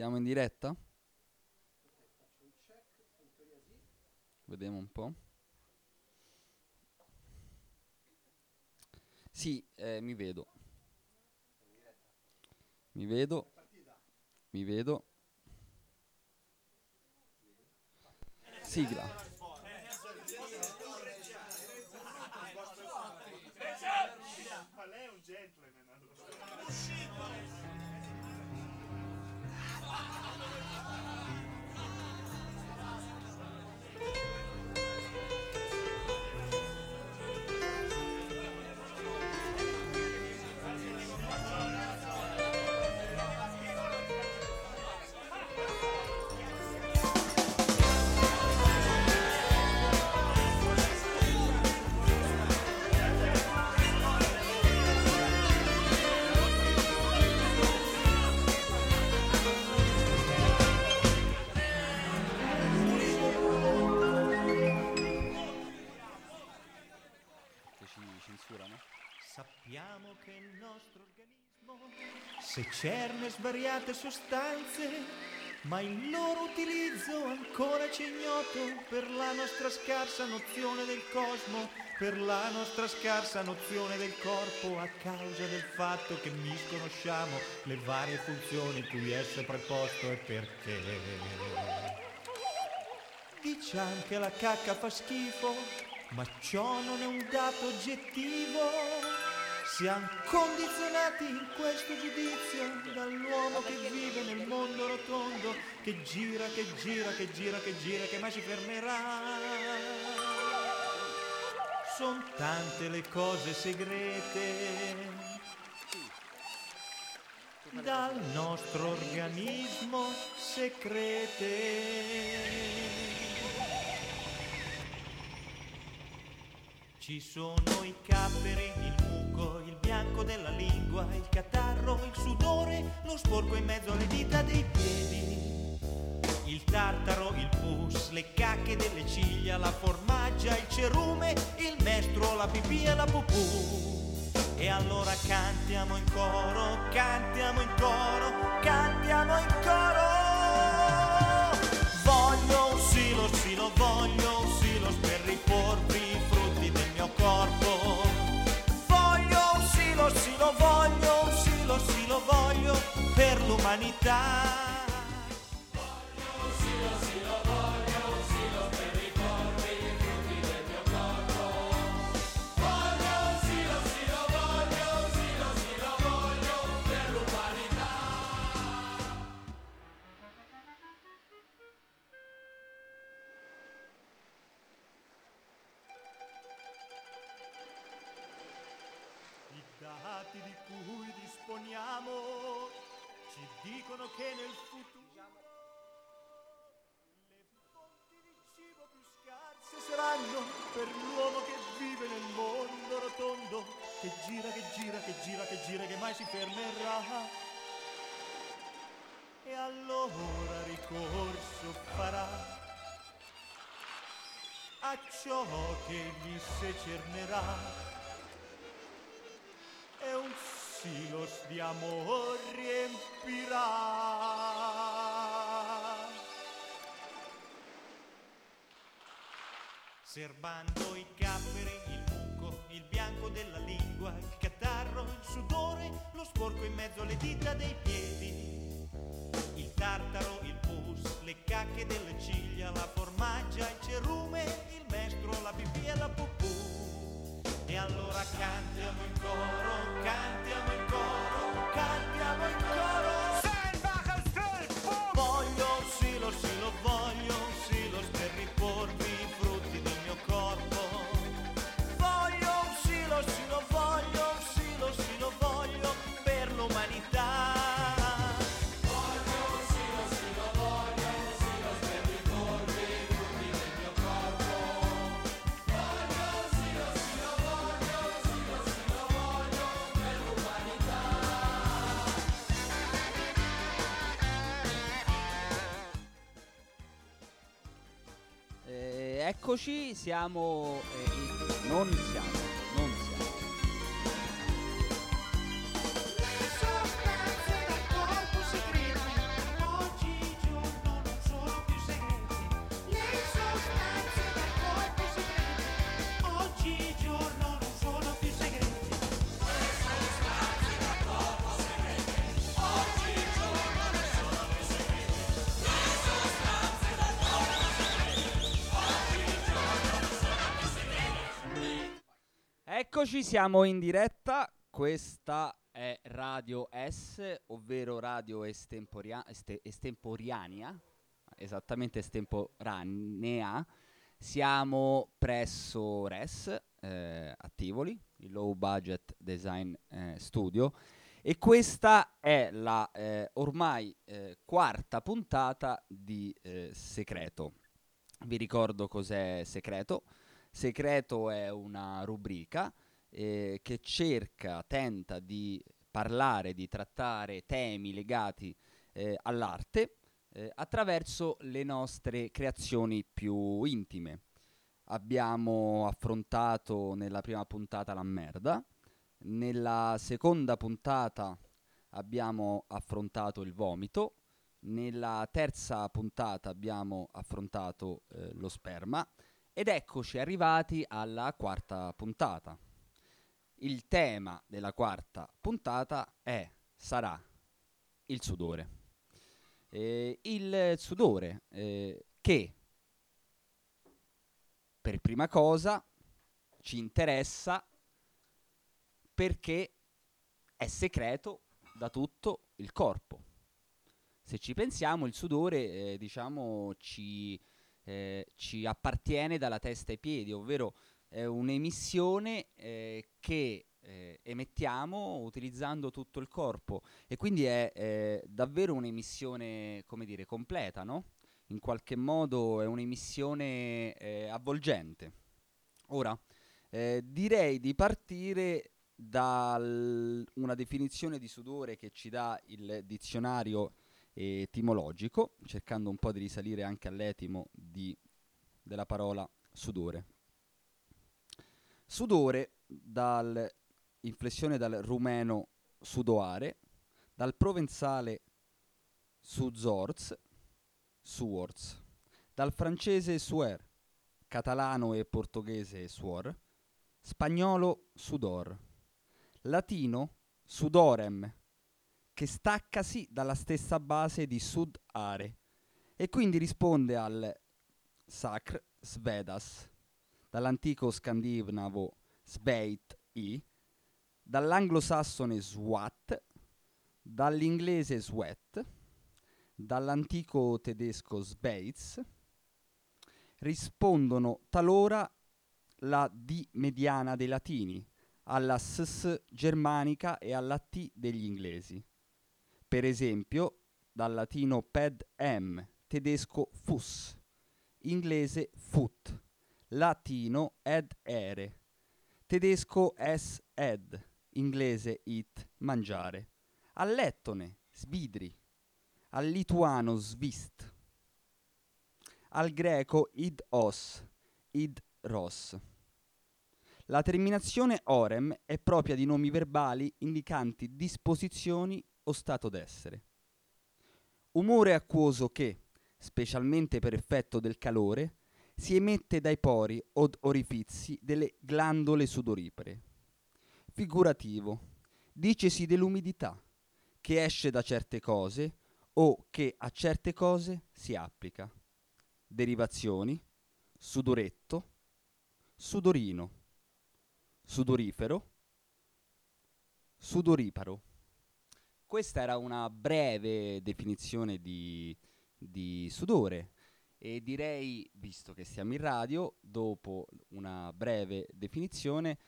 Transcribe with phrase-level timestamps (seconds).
[0.00, 0.74] Siamo in diretta?
[4.46, 5.12] Vediamo un po'.
[9.30, 10.46] Sì, eh, mi vedo.
[12.92, 13.52] Mi vedo.
[14.52, 15.04] Mi vedo.
[18.62, 19.04] Sigla.
[24.86, 25.59] Lei è un gentleman
[72.80, 74.88] secerne svariate sostanze,
[75.62, 81.68] ma il loro utilizzo ancora ci è ignoto per la nostra scarsa nozione del cosmo,
[81.98, 88.16] per la nostra scarsa nozione del corpo a causa del fatto che misconosciamo le varie
[88.16, 90.80] funzioni cui esso è preposto e perché.
[93.42, 95.54] Diciamo che la cacca fa schifo,
[96.10, 99.29] ma ciò non è un dato oggettivo.
[99.76, 107.10] Siamo condizionati in questo giudizio dall'uomo che vive nel mondo rotondo, che gira, che gira,
[107.12, 108.98] che gira, che gira, che mai si fermerà.
[111.96, 115.08] Sono tante le cose segrete
[117.82, 121.48] dal nostro organismo secrete.
[127.10, 133.16] Ci sono i capperi, il muco, il bianco della lingua, il catarro, il sudore, lo
[133.16, 135.76] sporco in mezzo alle dita dei piedi.
[136.44, 142.46] Il tartaro, il pus, le cacche delle ciglia, la formaggia, il cerume, il mestro, la
[142.46, 144.30] pipì e la pupù.
[144.54, 150.08] E allora cantiamo in coro, cantiamo in coro, cantiamo in coro.
[152.04, 154.19] Voglio un silos, sì lo voglio
[163.70, 164.59] per
[194.00, 195.28] dicono che nel futuro
[197.28, 200.40] le fonti di cibo più scarse saranno
[200.72, 203.64] per l'uomo che vive nel mondo rotondo,
[204.00, 207.48] che gira, che gira, che gira, che gira, che mai si fermerà.
[209.44, 212.58] E allora ricorso farà
[214.80, 215.44] a ciò
[215.86, 217.88] che gli secernerà
[220.02, 220.32] e un
[220.80, 223.58] silos di amor riempirà.
[230.02, 236.64] Serbando i capperi, il muco, il bianco della lingua, il catarro, il sudore, lo sporco
[236.64, 238.88] in mezzo alle dita dei piedi,
[239.56, 244.44] il tartaro, il pus, le cacche delle ciglia, la formaggia, il cerume,
[244.78, 246.99] il mestro, la pipì e la pupù.
[247.70, 253.19] E allora cantiamo in coro, cantiamo in coro, cantiamo in coro.
[289.50, 290.80] Eccoci, siamo...
[290.94, 292.49] eh, non siamo.
[323.12, 324.48] Eccoci, siamo in diretta.
[324.70, 330.80] Questa è Radio S, ovvero Radio Estemporia- este- Estemporiania,
[331.34, 333.66] esattamente estemporanea.
[334.16, 340.72] Siamo presso RES eh, a Tivoli, il Low Budget Design eh, Studio,
[341.20, 347.54] e questa è la eh, ormai eh, quarta puntata di eh, Secreto.
[348.26, 350.04] Vi ricordo cos'è Secreto.
[350.52, 352.72] Secreto è una rubrica
[353.10, 358.56] eh, che cerca, tenta di parlare, di trattare temi legati
[358.92, 359.96] eh, all'arte
[360.32, 364.22] eh, attraverso le nostre creazioni più intime.
[364.84, 368.64] Abbiamo affrontato nella prima puntata la merda,
[369.18, 371.38] nella seconda puntata
[371.90, 374.14] abbiamo affrontato il vomito,
[374.60, 379.06] nella terza puntata abbiamo affrontato eh, lo sperma
[379.52, 382.58] ed eccoci arrivati alla quarta puntata.
[383.62, 387.22] Il tema della quarta puntata è, sarà
[388.06, 388.68] il sudore.
[389.68, 392.54] Eh, il sudore eh, che
[394.80, 395.84] per prima cosa
[396.62, 397.62] ci interessa
[399.14, 399.72] perché
[400.56, 401.42] è segreto
[401.74, 403.22] da tutto il corpo.
[404.22, 407.38] Se ci pensiamo, il sudore, eh, diciamo, ci,
[407.84, 410.76] eh, ci, appartiene dalla testa ai piedi, ovvero
[411.10, 419.82] è un'emissione eh, che eh, emettiamo utilizzando tutto il corpo e quindi è davvero un'emissione,
[419.86, 421.06] come dire, completa, no?
[421.46, 425.12] In qualche modo è un'emissione eh, avvolgente.
[425.88, 426.16] Ora,
[426.68, 433.72] eh, direi di partire da una definizione di sudore che ci dà il dizionario
[434.12, 437.96] etimologico, cercando un po' di risalire anche all'etimo di,
[438.62, 440.04] della parola sudore.
[441.92, 445.48] Sudore, dall'inflessione dal rumeno
[445.80, 446.60] sudoare,
[447.12, 448.22] dal provenzale
[449.18, 450.16] suzorz,
[451.02, 451.82] suors,
[452.32, 453.66] dal francese suer,
[454.28, 456.32] catalano e portoghese suor,
[457.00, 458.56] spagnolo sudor,
[459.42, 460.14] latino
[460.44, 461.34] sudorem,
[462.14, 465.38] che staccasi dalla stessa base di sud-are
[465.96, 467.36] e quindi risponde al
[468.06, 469.69] sacr svedas,
[470.30, 473.42] dall'antico scandinavo sveit i,
[474.22, 476.22] dall'anglosassone swat,
[477.02, 478.64] dall'inglese sweat,
[479.54, 482.00] dall'antico tedesco Sveitz,
[483.38, 485.10] rispondono talora
[485.82, 487.84] la D mediana dei latini,
[488.24, 491.84] alla SS germanica e alla T degli inglesi.
[492.68, 493.56] Per esempio,
[493.90, 497.16] dal latino ped m, tedesco fus,
[497.80, 499.28] inglese foot,
[499.72, 501.58] latino ed ere,
[502.26, 506.28] tedesco es ed, inglese it, mangiare,
[506.74, 508.34] allettone, sbidri,
[509.10, 510.72] al lituano svist,
[512.30, 514.04] al greco id os,
[514.52, 515.58] id ros.
[516.86, 523.04] La terminazione orem è propria di nomi verbali indicanti disposizioni o stato d'essere.
[524.32, 525.62] Umore acquoso che,
[525.96, 528.18] specialmente per effetto del calore,
[528.60, 532.82] si emette dai pori od orifizi delle glandole sudoripare.
[533.72, 534.60] Figurativo,
[535.10, 536.38] dicesi dell'umidità,
[537.00, 538.58] che esce da certe cose
[538.92, 541.50] o che a certe cose si applica.
[542.26, 543.18] Derivazioni,
[543.78, 544.72] sudoretto,
[545.56, 546.30] sudorino,
[547.42, 548.30] sudorifero,
[549.96, 550.82] sudoriparo.
[551.86, 554.94] Questa era una breve definizione di,
[555.38, 556.50] di sudore
[557.02, 562.18] e direi, visto che siamo in radio, dopo una breve definizione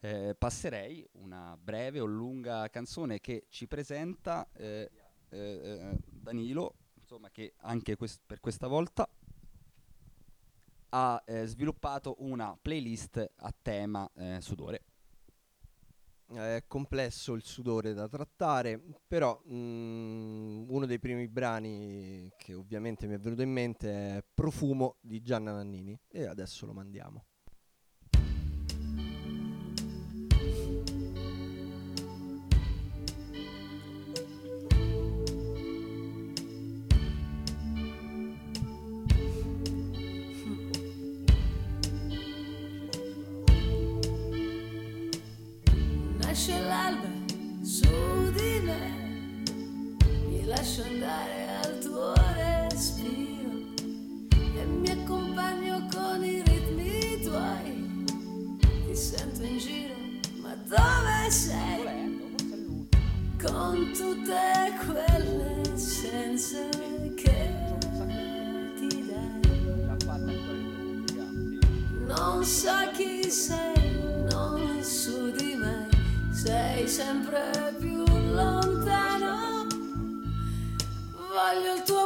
[0.00, 4.90] eh, passerei una breve o lunga canzone che ci presenta eh,
[5.28, 9.06] eh, eh, Danilo, insomma, che anche quest- per questa volta
[10.88, 14.84] ha eh, sviluppato una playlist a tema eh, sudore.
[16.34, 23.06] È complesso il sudore da trattare, però mh, mm, uno dei primi brani che ovviamente
[23.06, 27.26] mi è venuto in mente è Profumo di Gianna Nannini e adesso lo mandiamo.
[60.72, 62.18] Dove sei?
[63.42, 66.68] Con tutte quelle essenze
[67.14, 67.54] che
[68.76, 69.98] ti dai.
[72.06, 75.88] Non so chi sei, non su di me,
[76.32, 79.66] sei sempre più lontano.
[81.32, 82.01] Voglio il tuo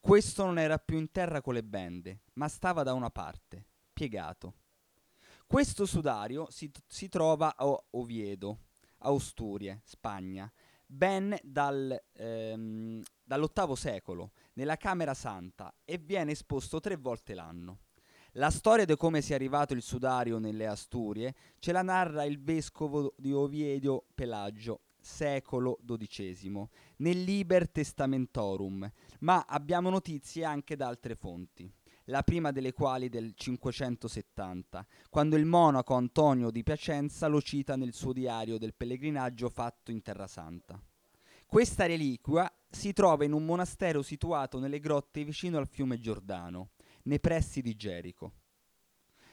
[0.01, 4.55] Questo non era più in terra con le bende, ma stava da una parte, piegato.
[5.47, 8.66] Questo sudario si, si trova a Oviedo,
[9.15, 10.51] Asturie, Spagna,
[10.87, 17.79] ben dal, ehm, dall'VIII secolo, nella Camera Santa, e viene esposto tre volte l'anno.
[18.33, 23.15] La storia di come sia arrivato il sudario nelle Asturie ce la narra il vescovo
[23.17, 28.91] di Oviedo Pelagio, secolo XII, nel Liber Testamentorum,
[29.21, 31.71] ma abbiamo notizie anche da altre fonti.
[32.09, 37.93] La prima delle quali del 570, quando il monaco Antonio di Piacenza lo cita nel
[37.93, 40.81] suo diario del pellegrinaggio fatto in Terra Santa.
[41.45, 46.71] Questa reliquia si trova in un monastero situato nelle grotte vicino al fiume Giordano,
[47.05, 48.33] nei pressi di Gerico.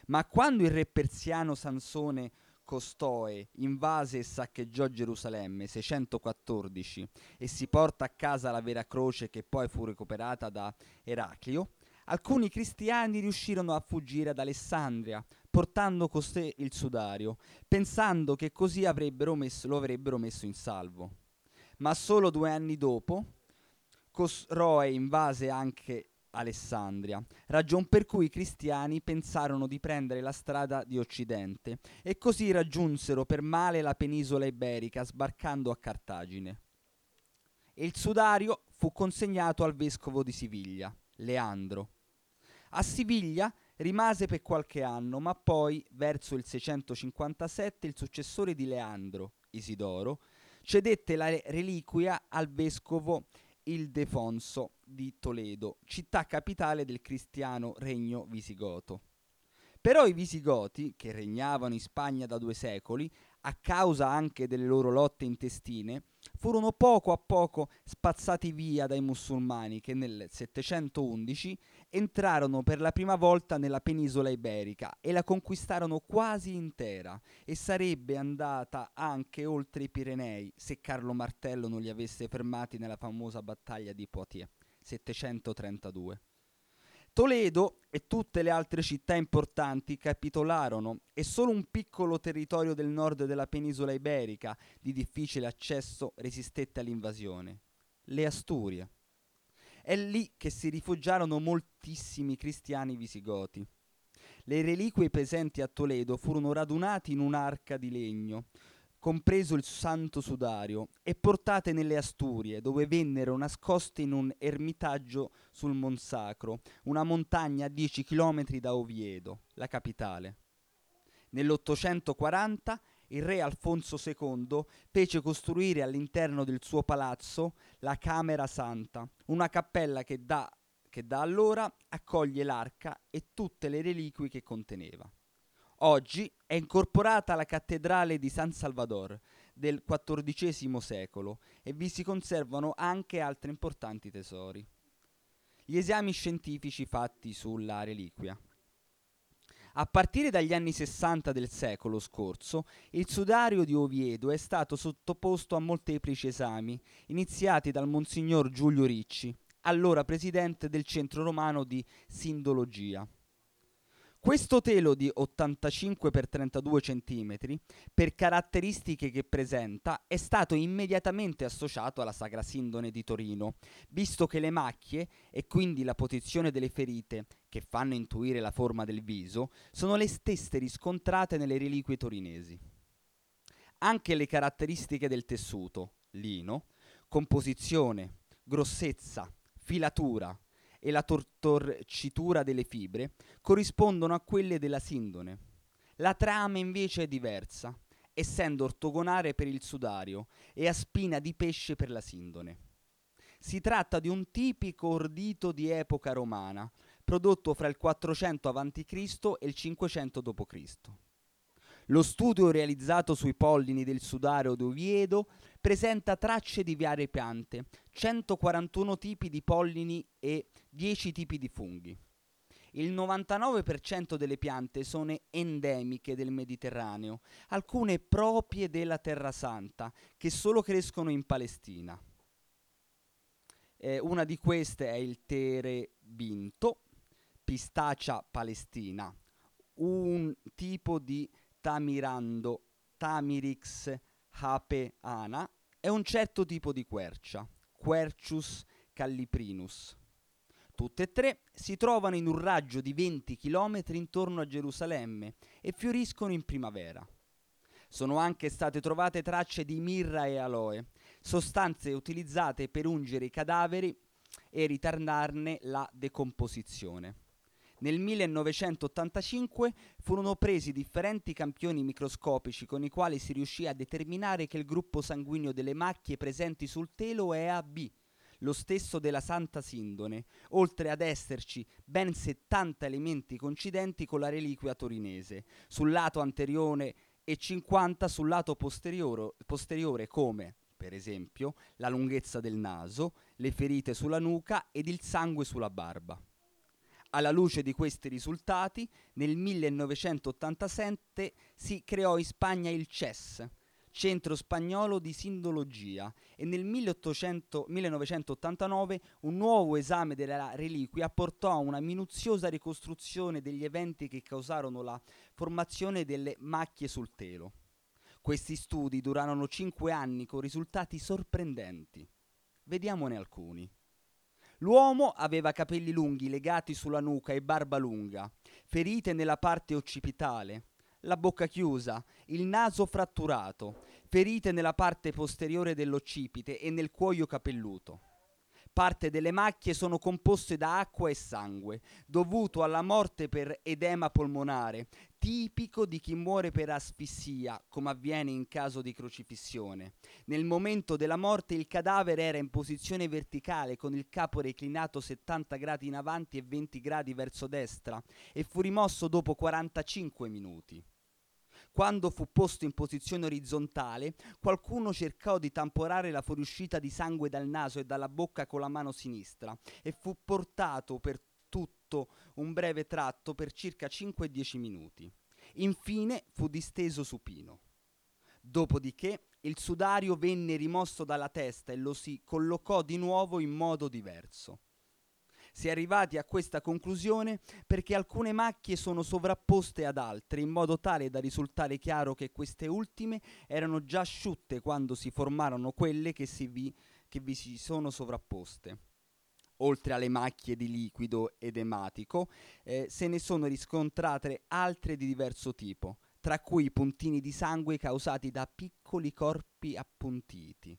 [0.07, 2.31] Ma quando il re persiano Sansone
[2.65, 7.07] Costoe invase e saccheggiò Gerusalemme 614
[7.38, 11.73] e si porta a casa la vera croce che poi fu recuperata da Eraclio,
[12.05, 17.37] alcuni cristiani riuscirono a fuggire ad Alessandria, portando con sé il sudario,
[17.67, 21.11] pensando che così avrebbero messo, lo avrebbero messo in salvo.
[21.77, 23.25] Ma solo due anni dopo,
[24.11, 30.97] Cosroe invase anche Alessandria, ragion per cui i cristiani pensarono di prendere la strada di
[30.97, 36.59] Occidente e così raggiunsero per male la penisola iberica sbarcando a Cartagine.
[37.73, 41.89] E il sudario fu consegnato al vescovo di Siviglia, Leandro.
[42.71, 49.33] A Siviglia rimase per qualche anno, ma poi, verso il 657, il successore di Leandro,
[49.51, 50.21] Isidoro,
[50.62, 53.27] cedette la reliquia al vescovo
[53.63, 59.01] Ildefonso di Toledo, città capitale del cristiano regno visigoto.
[59.79, 64.89] Però i visigoti, che regnavano in Spagna da due secoli, a causa anche delle loro
[64.89, 66.03] lotte intestine,
[66.38, 71.57] furono poco a poco spazzati via dai musulmani che nel 711
[71.89, 78.17] entrarono per la prima volta nella penisola iberica e la conquistarono quasi intera e sarebbe
[78.17, 83.93] andata anche oltre i Pirenei se Carlo Martello non li avesse fermati nella famosa battaglia
[83.93, 86.21] di Poitiers 732.
[87.13, 93.26] Toledo e tutte le altre città importanti capitolarono e solo un piccolo territorio del nord
[93.26, 97.60] della penisola iberica di difficile accesso resistette all'invasione,
[98.06, 98.89] le Asturie.
[99.84, 103.63] È lì che si rifugiarono moltissimi cristiani visigoti.
[104.45, 108.45] Le reliquie presenti a Toledo furono radunate in un'arca di legno,
[109.03, 115.73] compreso il santo sudario, e portate nelle Asturie, dove vennero nascoste in un ermitaggio sul
[115.73, 120.37] Monsacro, una montagna a 10 km da Oviedo, la capitale.
[121.31, 129.49] Nell'840 il re Alfonso II fece costruire all'interno del suo palazzo la Camera Santa, una
[129.49, 130.49] cappella che da,
[130.89, 135.11] che da allora accoglie l'arca e tutte le reliquie che conteneva.
[135.79, 139.19] Oggi è incorporata alla cattedrale di San Salvador
[139.53, 144.65] del XIV secolo e vi si conservano anche altri importanti tesori.
[145.65, 148.38] Gli esami scientifici fatti sulla reliquia.
[149.75, 155.55] A partire dagli anni 60 del secolo scorso, il sudario di Oviedo è stato sottoposto
[155.55, 163.07] a molteplici esami, iniziati dal Monsignor Giulio Ricci, allora presidente del Centro Romano di Sindologia.
[164.23, 167.36] Questo telo di 85 x 32 cm,
[167.93, 173.55] per caratteristiche che presenta, è stato immediatamente associato alla Sacra Sindone di Torino,
[173.89, 178.86] visto che le macchie, e quindi la posizione delle ferite, che fanno intuire la forma
[178.86, 182.57] del viso, sono le stesse riscontrate nelle reliquie torinesi.
[183.79, 186.67] Anche le caratteristiche del tessuto, lino,
[187.09, 190.33] composizione, grossezza, filatura,
[190.85, 195.37] e la torcitura delle fibre corrispondono a quelle della sindone.
[195.97, 197.73] La trama invece è diversa,
[198.13, 202.57] essendo ortogonale per il sudario e a spina di pesce per la sindone.
[203.39, 206.69] Si tratta di un tipico ordito di epoca romana,
[207.01, 209.37] prodotto fra il 400 a.C.
[209.39, 210.73] e il 500 d.C.
[211.87, 215.27] Lo studio realizzato sui pollini del sudario d'Oviedo
[215.59, 221.97] presenta tracce di varie piante, 141 tipi di pollini e 10 tipi di funghi.
[222.75, 230.63] Il 99% delle piante sono endemiche del Mediterraneo, alcune proprie della Terra Santa, che solo
[230.63, 231.99] crescono in Palestina.
[233.77, 236.79] Eh, una di queste è il terebinto,
[237.43, 239.13] pistaccia palestina,
[239.75, 241.29] un tipo di
[241.62, 242.63] tamirando,
[242.97, 243.93] tamirix
[244.31, 245.47] hapeana,
[245.79, 249.95] è un certo tipo di quercia, Quercius calliprinus.
[250.83, 255.71] Tutte e tre si trovano in un raggio di 20 km intorno a Gerusalemme e
[255.71, 257.07] fioriscono in primavera.
[257.87, 260.87] Sono anche state trovate tracce di mirra e aloe,
[261.21, 263.97] sostanze utilizzate per ungere i cadaveri
[264.49, 267.15] e ritardarne la decomposizione.
[267.79, 274.57] Nel 1985 furono presi differenti campioni microscopici con i quali si riuscì a determinare che
[274.57, 277.89] il gruppo sanguigno delle macchie presenti sul telo è AB,
[278.43, 284.75] lo stesso della Santa Sindone, oltre ad esserci ben 70 elementi coincidenti con la reliquia
[284.75, 292.56] torinese, sul lato anteriore e 50 sul lato posteriore, come, per esempio, la lunghezza del
[292.56, 296.21] naso, le ferite sulla nuca ed il sangue sulla barba.
[297.12, 303.47] Alla luce di questi risultati, nel 1987 si creò in Spagna il CES,
[303.95, 311.58] Centro Spagnolo di Sindologia, e nel 1800 1989 un nuovo esame della reliquia portò a
[311.58, 314.99] una minuziosa ricostruzione degli eventi che causarono la
[315.36, 317.53] formazione delle macchie sul telo.
[318.19, 322.10] Questi studi durarono cinque anni con risultati sorprendenti.
[322.63, 323.69] Vediamone alcuni.
[324.58, 328.32] L'uomo aveva capelli lunghi legati sulla nuca e barba lunga,
[328.65, 330.63] ferite nella parte occipitale,
[331.05, 338.01] la bocca chiusa, il naso fratturato, ferite nella parte posteriore dell'occipite e nel cuoio capelluto.
[338.73, 344.87] Parte delle macchie sono composte da acqua e sangue, dovuto alla morte per edema polmonare,
[345.19, 349.93] tipico di chi muore per asfissia, come avviene in caso di crocifissione.
[350.25, 355.55] Nel momento della morte il cadavere era in posizione verticale, con il capo reclinato 70
[355.57, 358.01] gradi in avanti e 20 gradi verso destra,
[358.33, 360.83] e fu rimosso dopo 45 minuti.
[361.73, 367.47] Quando fu posto in posizione orizzontale, qualcuno cercò di tamponare la fuoriuscita di sangue dal
[367.47, 372.86] naso e dalla bocca con la mano sinistra e fu portato per tutto un breve
[372.86, 375.12] tratto per circa 5-10 minuti.
[375.55, 377.62] Infine fu disteso supino.
[378.39, 383.88] Dopodiché il sudario venne rimosso dalla testa e lo si collocò di nuovo in modo
[383.88, 384.59] diverso.
[385.55, 390.79] Si è arrivati a questa conclusione perché alcune macchie sono sovrapposte ad altre in modo
[390.79, 396.25] tale da risultare chiaro che queste ultime erano già asciutte quando si formarono quelle che,
[396.25, 396.73] si vi,
[397.07, 398.79] che vi si sono sovrapposte.
[399.57, 402.29] Oltre alle macchie di liquido edematico,
[402.63, 408.31] eh, se ne sono riscontrate altre di diverso tipo, tra cui puntini di sangue causati
[408.31, 410.75] da piccoli corpi appuntiti.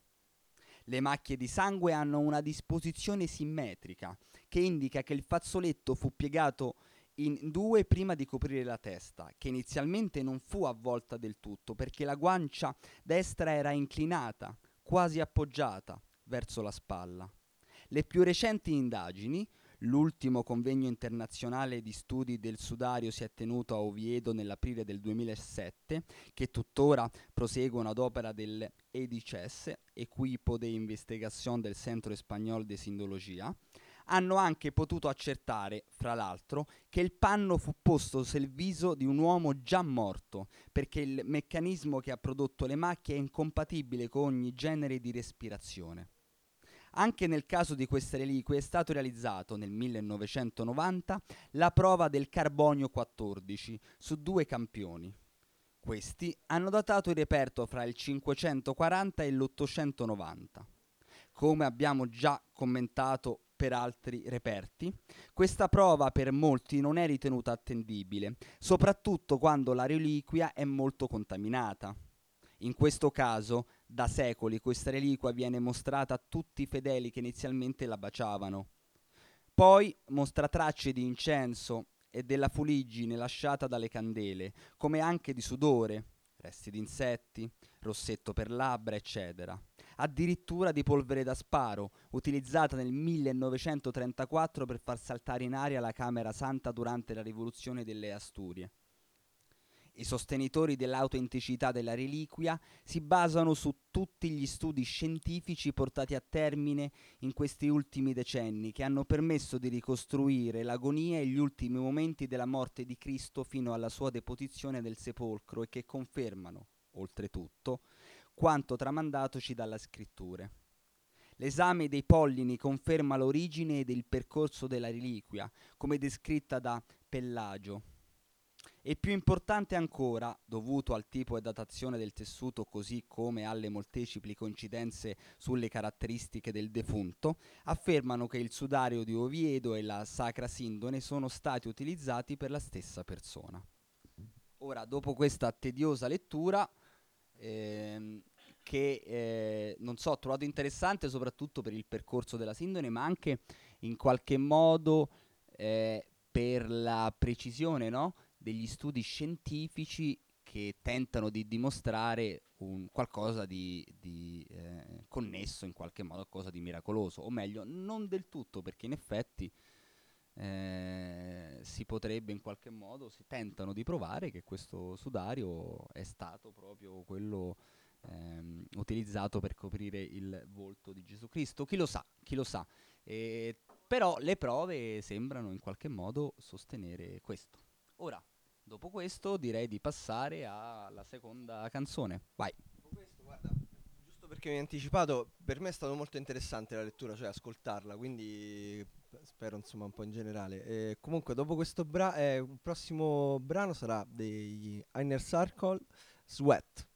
[0.87, 4.15] Le macchie di sangue hanno una disposizione simmetrica,
[4.55, 6.75] che indica che il fazzoletto fu piegato
[7.15, 12.05] in due prima di coprire la testa, che inizialmente non fu avvolta del tutto perché
[12.05, 17.29] la guancia destra era inclinata, quasi appoggiata, verso la spalla.
[17.89, 19.45] Le più recenti indagini,
[19.79, 26.03] l'ultimo convegno internazionale di studi del sudario si è tenuto a Oviedo nell'aprile del 2007,
[26.33, 33.53] che tuttora proseguono ad opera del EDICES, Equipo de Investigación del Centro Español de Sindologia,
[34.05, 39.17] hanno anche potuto accertare, fra l'altro, che il panno fu posto sul viso di un
[39.17, 44.53] uomo già morto, perché il meccanismo che ha prodotto le macchie è incompatibile con ogni
[44.53, 46.09] genere di respirazione.
[46.97, 52.87] Anche nel caso di queste reliquie è stato realizzato nel 1990 la prova del carbonio
[52.87, 55.13] 14 su due campioni.
[55.77, 60.45] Questi hanno datato il reperto fra il 540 e l'890.
[61.33, 64.93] Come abbiamo già commentato per altri reperti,
[65.33, 71.95] questa prova per molti non è ritenuta attendibile, soprattutto quando la reliquia è molto contaminata.
[72.59, 77.85] In questo caso, da secoli, questa reliquia viene mostrata a tutti i fedeli che inizialmente
[77.85, 78.67] la baciavano.
[79.53, 86.03] Poi mostra tracce di incenso e della fuliggine lasciata dalle candele, come anche di sudore,
[86.37, 89.59] resti di insetti, rossetto per labbra, eccetera.
[89.97, 96.33] Addirittura di polvere da sparo, utilizzata nel 1934 per far saltare in aria la Camera
[96.33, 98.71] Santa durante la rivoluzione delle Asturie.
[99.97, 106.91] I sostenitori dell'autenticità della reliquia si basano su tutti gli studi scientifici portati a termine
[107.19, 112.45] in questi ultimi decenni che hanno permesso di ricostruire l'agonia e gli ultimi momenti della
[112.45, 117.79] morte di Cristo fino alla sua deposizione nel sepolcro e che confermano, oltretutto,
[118.35, 120.47] quanto tramandatoci dalla scrittura.
[121.37, 127.81] L'esame dei pollini conferma l'origine ed il percorso della reliquia, come descritta da Pellagio.
[128.81, 134.35] E più importante ancora, dovuto al tipo e datazione del tessuto così come alle moltepli
[134.35, 141.01] coincidenze sulle caratteristiche del defunto, affermano che il sudario di Oviedo e la Sacra Sindone
[141.01, 143.59] sono stati utilizzati per la stessa persona.
[144.59, 146.69] Ora, dopo questa tediosa lettura,
[147.45, 148.21] ehm,
[148.63, 153.41] che eh, non so, ho trovato interessante soprattutto per il percorso della Sindone, ma anche
[153.79, 155.09] in qualche modo
[155.55, 158.15] eh, per la precisione, no?
[158.37, 162.43] degli studi scientifici che tentano di dimostrare
[162.91, 168.29] qualcosa di, di eh, connesso in qualche modo qualcosa di miracoloso, o meglio, non del
[168.29, 169.51] tutto, perché in effetti
[170.35, 176.51] eh, si potrebbe in qualche modo, si tentano di provare che questo sudario è stato
[176.51, 177.57] proprio quello
[178.01, 181.65] ehm, utilizzato per coprire il volto di Gesù Cristo.
[181.65, 182.65] Chi lo sa, chi lo sa.
[183.03, 183.55] Eh,
[183.87, 187.59] però le prove sembrano in qualche modo sostenere questo.
[187.97, 188.21] Ora,
[188.67, 192.23] Dopo questo direi di passare alla seconda canzone.
[192.33, 192.51] Vai.
[194.03, 197.95] Giusto perché mi hai anticipato, per me è stato molto interessante la lettura, cioè ascoltarla,
[197.95, 198.83] quindi
[199.23, 200.63] spero insomma un po' in generale.
[200.63, 205.79] E comunque dopo questo bra- eh, il prossimo brano sarà degli Inner Circle,
[206.25, 206.87] Sweat.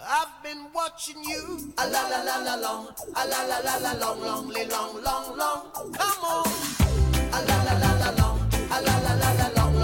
[0.00, 1.72] I've been watching you.
[1.76, 2.94] A la la la la long.
[3.14, 5.72] A la la la la long, long, long, long, long.
[5.72, 6.46] Come on.
[7.32, 8.38] A la la la la long.
[8.70, 9.74] A la la la la long,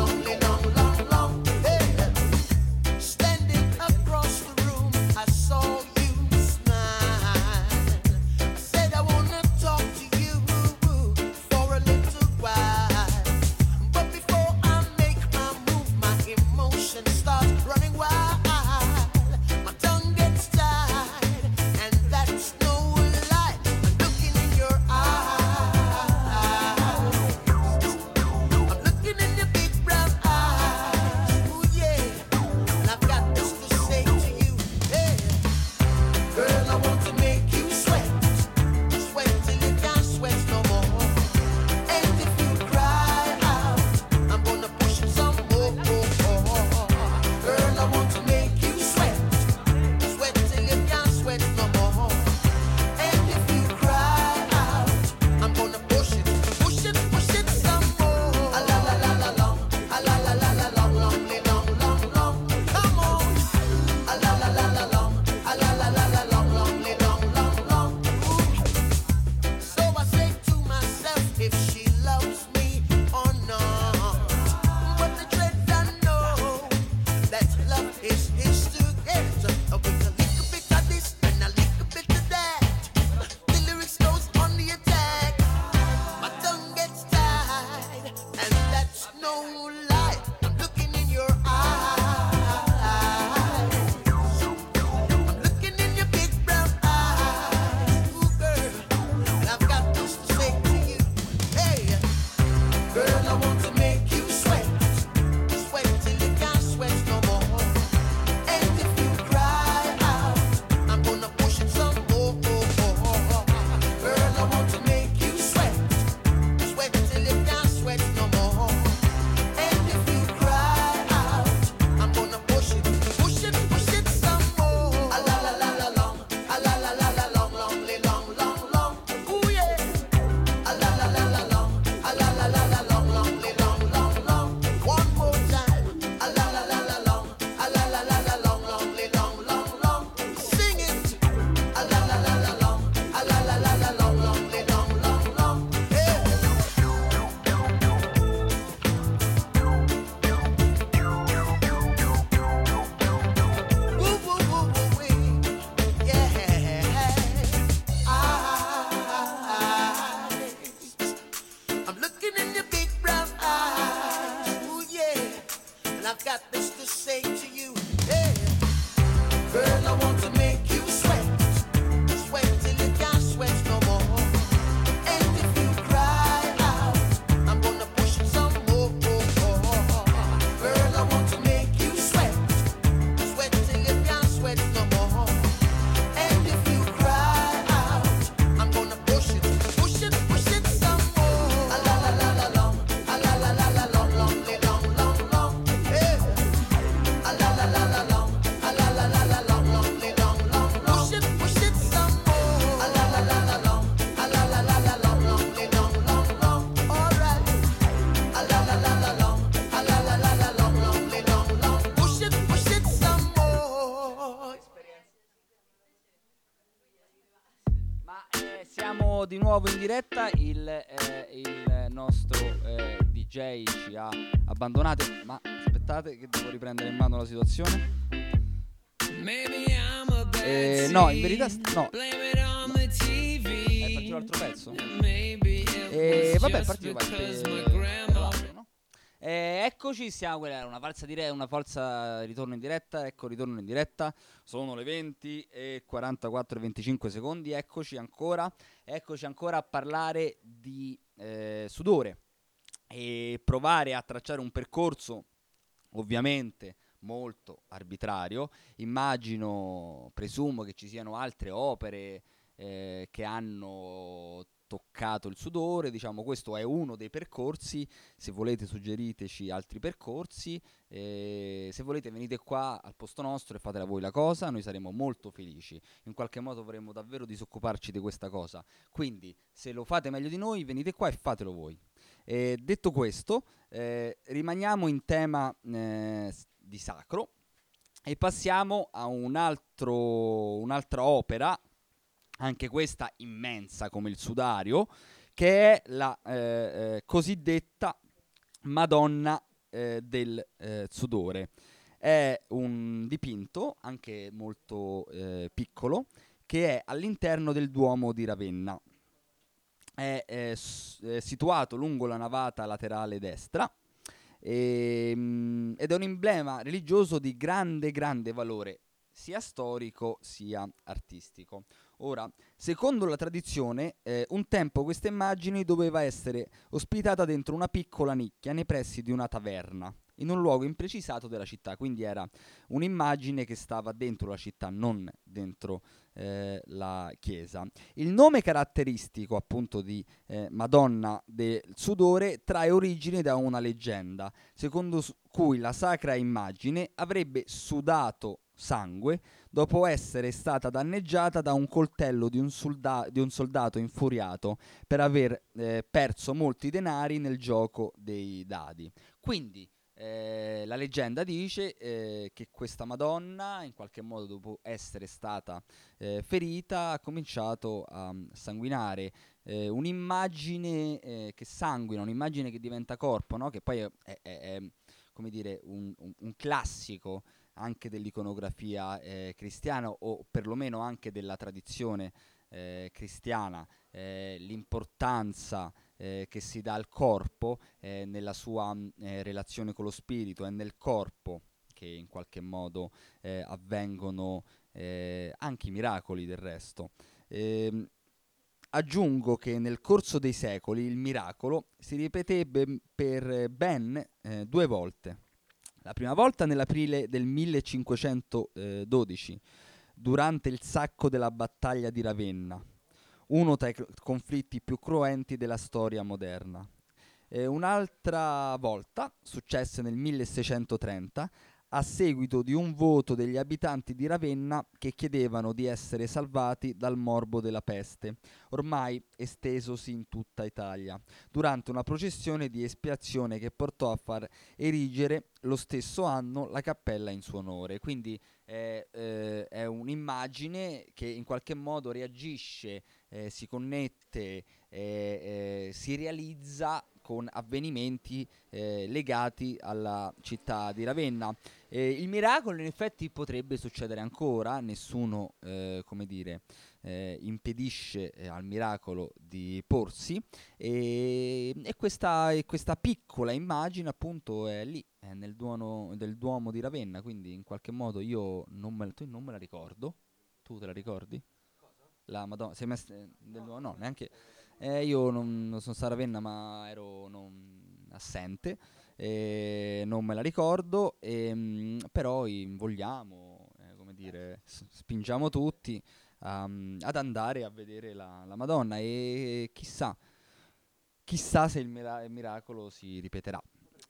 [219.55, 224.09] nuovo in diretta, il, eh, il nostro eh, DJ ci ha
[224.47, 228.09] abbandonato, ma aspettate che devo riprendere in mano la situazione.
[230.43, 231.75] Eh, no, in verità no.
[231.75, 231.91] no.
[231.93, 232.33] Eh,
[233.95, 234.73] faccio l'altro pezzo?
[234.73, 238.04] E vabbè, partiamo.
[239.27, 243.59] Eh, eccoci, siamo, quella era una falsa, dire- una falsa ritorno in diretta, ecco ritorno
[243.59, 248.53] in diretta, sono le 20 e 44 e 25 secondi, eccoci ancora,
[248.85, 252.19] eccoci ancora a parlare di eh, sudore
[252.87, 255.25] e provare a tracciare un percorso
[255.93, 262.23] ovviamente molto arbitrario, immagino, presumo che ci siano altre opere
[262.57, 269.51] eh, che hanno toccato il sudore, diciamo questo è uno dei percorsi, se volete suggeriteci
[269.51, 274.51] altri percorsi, eh, se volete venite qua al posto nostro e fatela voi la cosa,
[274.51, 279.73] noi saremo molto felici, in qualche modo vorremmo davvero disoccuparci di questa cosa, quindi se
[279.73, 281.79] lo fate meglio di noi venite qua e fatelo voi.
[282.25, 287.29] Eh, detto questo, eh, rimaniamo in tema eh, di sacro
[288.03, 291.59] e passiamo a un altro, un'altra opera,
[292.45, 294.87] anche questa immensa come il sudario,
[295.33, 297.99] che è la eh, eh, cosiddetta
[298.63, 301.51] Madonna eh, del eh, sudore.
[301.99, 306.07] È un dipinto, anche molto eh, piccolo,
[306.45, 308.79] che è all'interno del Duomo di Ravenna.
[309.95, 313.73] È s- situato lungo la navata laterale destra
[314.41, 318.81] ehm, ed è un emblema religioso di grande, grande valore
[319.15, 321.65] sia storico sia artistico.
[322.05, 328.13] Ora, secondo la tradizione, eh, un tempo questa immagine doveva essere ospitata dentro una piccola
[328.13, 332.29] nicchia nei pressi di una taverna, in un luogo imprecisato della città, quindi era
[332.69, 335.81] un'immagine che stava dentro la città, non dentro
[336.13, 337.65] eh, la chiesa.
[337.95, 345.03] Il nome caratteristico appunto di eh, Madonna del Sudore trae origine da una leggenda, secondo
[345.31, 349.21] cui la sacra immagine avrebbe sudato sangue
[349.55, 354.99] dopo essere stata danneggiata da un coltello di un, solda- di un soldato infuriato per
[354.99, 358.91] aver eh, perso molti denari nel gioco dei dadi.
[359.21, 365.63] Quindi eh, la leggenda dice eh, che questa Madonna, in qualche modo dopo essere stata
[365.99, 369.13] eh, ferita, ha cominciato a mm, sanguinare.
[369.45, 373.51] Eh, un'immagine eh, che sanguina, un'immagine che diventa corpo, no?
[373.51, 374.63] che poi è, è- è- è,
[375.13, 377.23] come dire, un, un- un classico
[377.55, 382.13] anche dell'iconografia eh, cristiana o perlomeno anche della tradizione
[382.49, 389.23] eh, cristiana, eh, l'importanza eh, che si dà al corpo eh, nella sua mh, eh,
[389.23, 391.43] relazione con lo spirito, è nel corpo
[391.73, 392.93] che in qualche modo
[393.23, 394.45] avvengono
[394.75, 396.91] anche i miracoli del resto.
[397.27, 397.89] Ehm,
[398.71, 404.09] aggiungo che nel corso dei secoli il miracolo si ripeté ben- per ben
[404.47, 405.24] due volte.
[405.87, 409.39] La prima volta nell'aprile del 1512,
[409.93, 412.59] durante il sacco della battaglia di Ravenna,
[413.27, 416.67] uno tra i conflitti più cruenti della storia moderna.
[417.29, 421.31] E un'altra volta, successe nel 1630,
[421.77, 426.97] a seguito di un voto degli abitanti di Ravenna che chiedevano di essere salvati dal
[426.97, 428.15] morbo della peste,
[428.51, 431.01] ormai estesosi in tutta Italia,
[431.33, 437.11] durante una processione di espiazione che portò a far erigere lo stesso anno la cappella
[437.11, 437.81] in suo onore.
[437.81, 445.71] Quindi è, eh, è un'immagine che in qualche modo reagisce, eh, si connette, eh, eh,
[445.73, 451.37] si realizza con avvenimenti eh, legati alla città di Ravenna.
[451.69, 456.41] Eh, il miracolo in effetti potrebbe succedere ancora, nessuno, eh, come dire,
[456.81, 460.19] eh, impedisce eh, al miracolo di porsi
[460.57, 466.51] e, e questa, e questa piccola immagine appunto è lì, è nel Duomo, del Duomo
[466.51, 469.97] di Ravenna, quindi in qualche modo io non me, non me la ricordo,
[470.43, 471.23] tu te la ricordi?
[472.07, 473.61] La Madonna, sei mai st- del Duomo?
[473.61, 474.09] No, neanche...
[474.65, 478.57] Eh, io non, non sono stato a ma ero non- assente,
[478.97, 482.25] e non me la ricordo, ehm, però
[482.57, 485.81] vogliamo, eh, come dire, s- spingiamo tutti
[486.21, 489.95] um, ad andare a vedere la, la Madonna e chissà,
[491.05, 493.41] chissà se il, mira- il miracolo si ripeterà.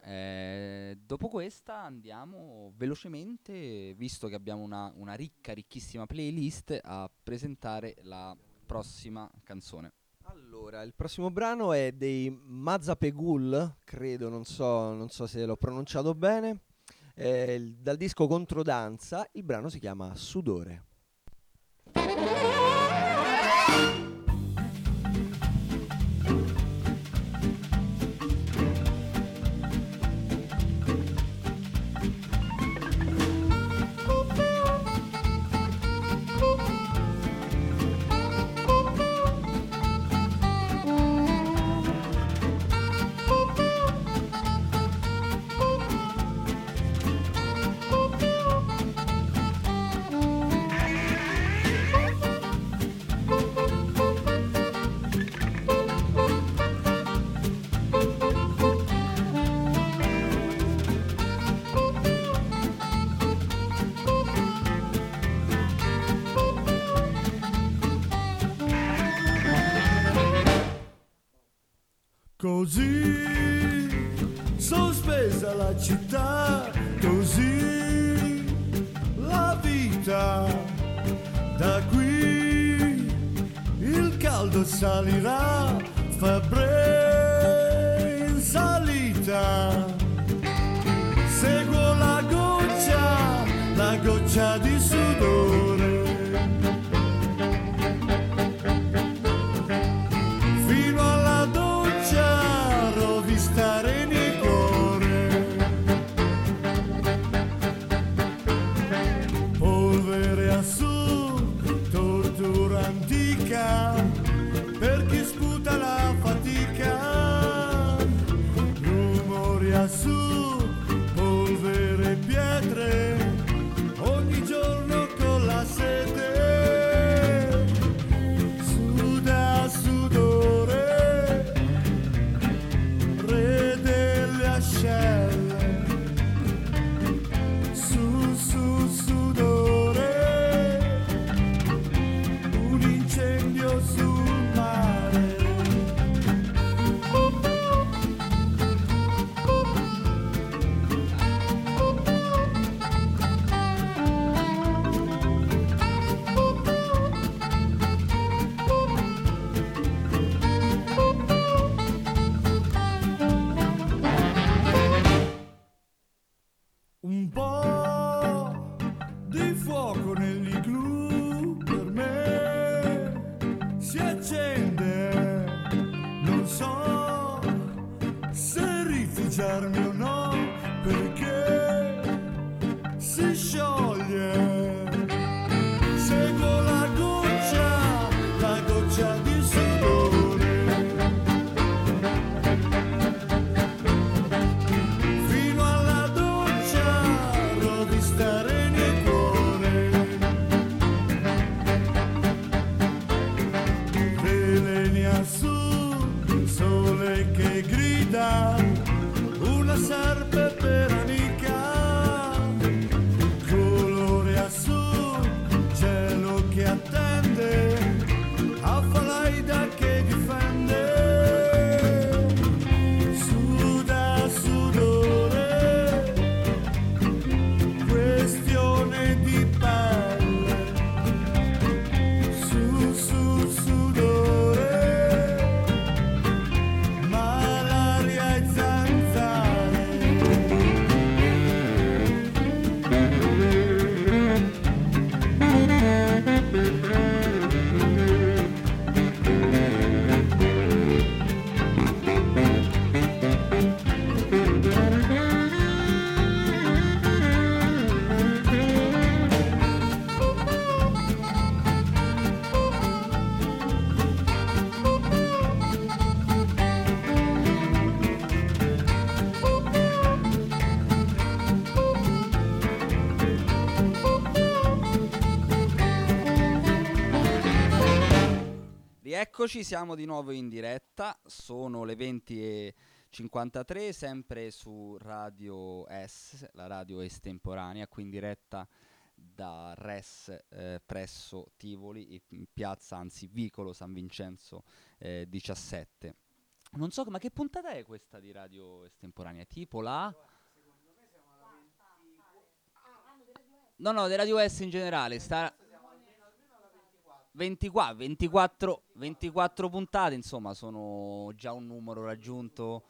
[0.02, 7.94] Eh, dopo questa andiamo velocemente, visto che abbiamo una, una ricca, ricchissima playlist, a presentare
[8.02, 9.92] la prossima canzone.
[10.26, 16.14] Allora, il prossimo brano è dei Mazapegul, credo, non so, non so se l'ho pronunciato
[16.14, 16.60] bene,
[17.16, 20.84] il- dal disco Controdanza, il brano si chiama Sudore.
[72.64, 73.90] Così
[74.56, 78.42] sospesa la città, così
[79.16, 80.46] la vita.
[81.58, 83.06] Da qui
[83.80, 85.76] il caldo salirà,
[86.18, 86.73] febbre
[279.14, 286.98] Rieccoci, siamo di nuovo in diretta, sono le 20.53, sempre su Radio S, la radio
[286.98, 288.66] estemporanea, qui in diretta
[289.14, 294.64] da Res eh, presso Tivoli, in piazza, anzi vicolo San Vincenzo
[294.98, 296.16] eh, 17.
[296.72, 299.44] Non so, ma che puntata è questa di radio estemporanea?
[299.44, 300.12] Tipo la...
[303.76, 305.54] No, no, di Radio S in generale, sta...
[307.36, 312.84] 24, 24, 24 puntate, insomma, sono già un numero raggiunto,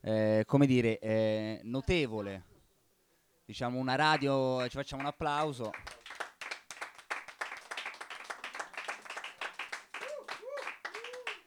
[0.00, 2.44] eh, come dire, eh, notevole.
[3.46, 5.70] Diciamo una radio, ci facciamo un applauso.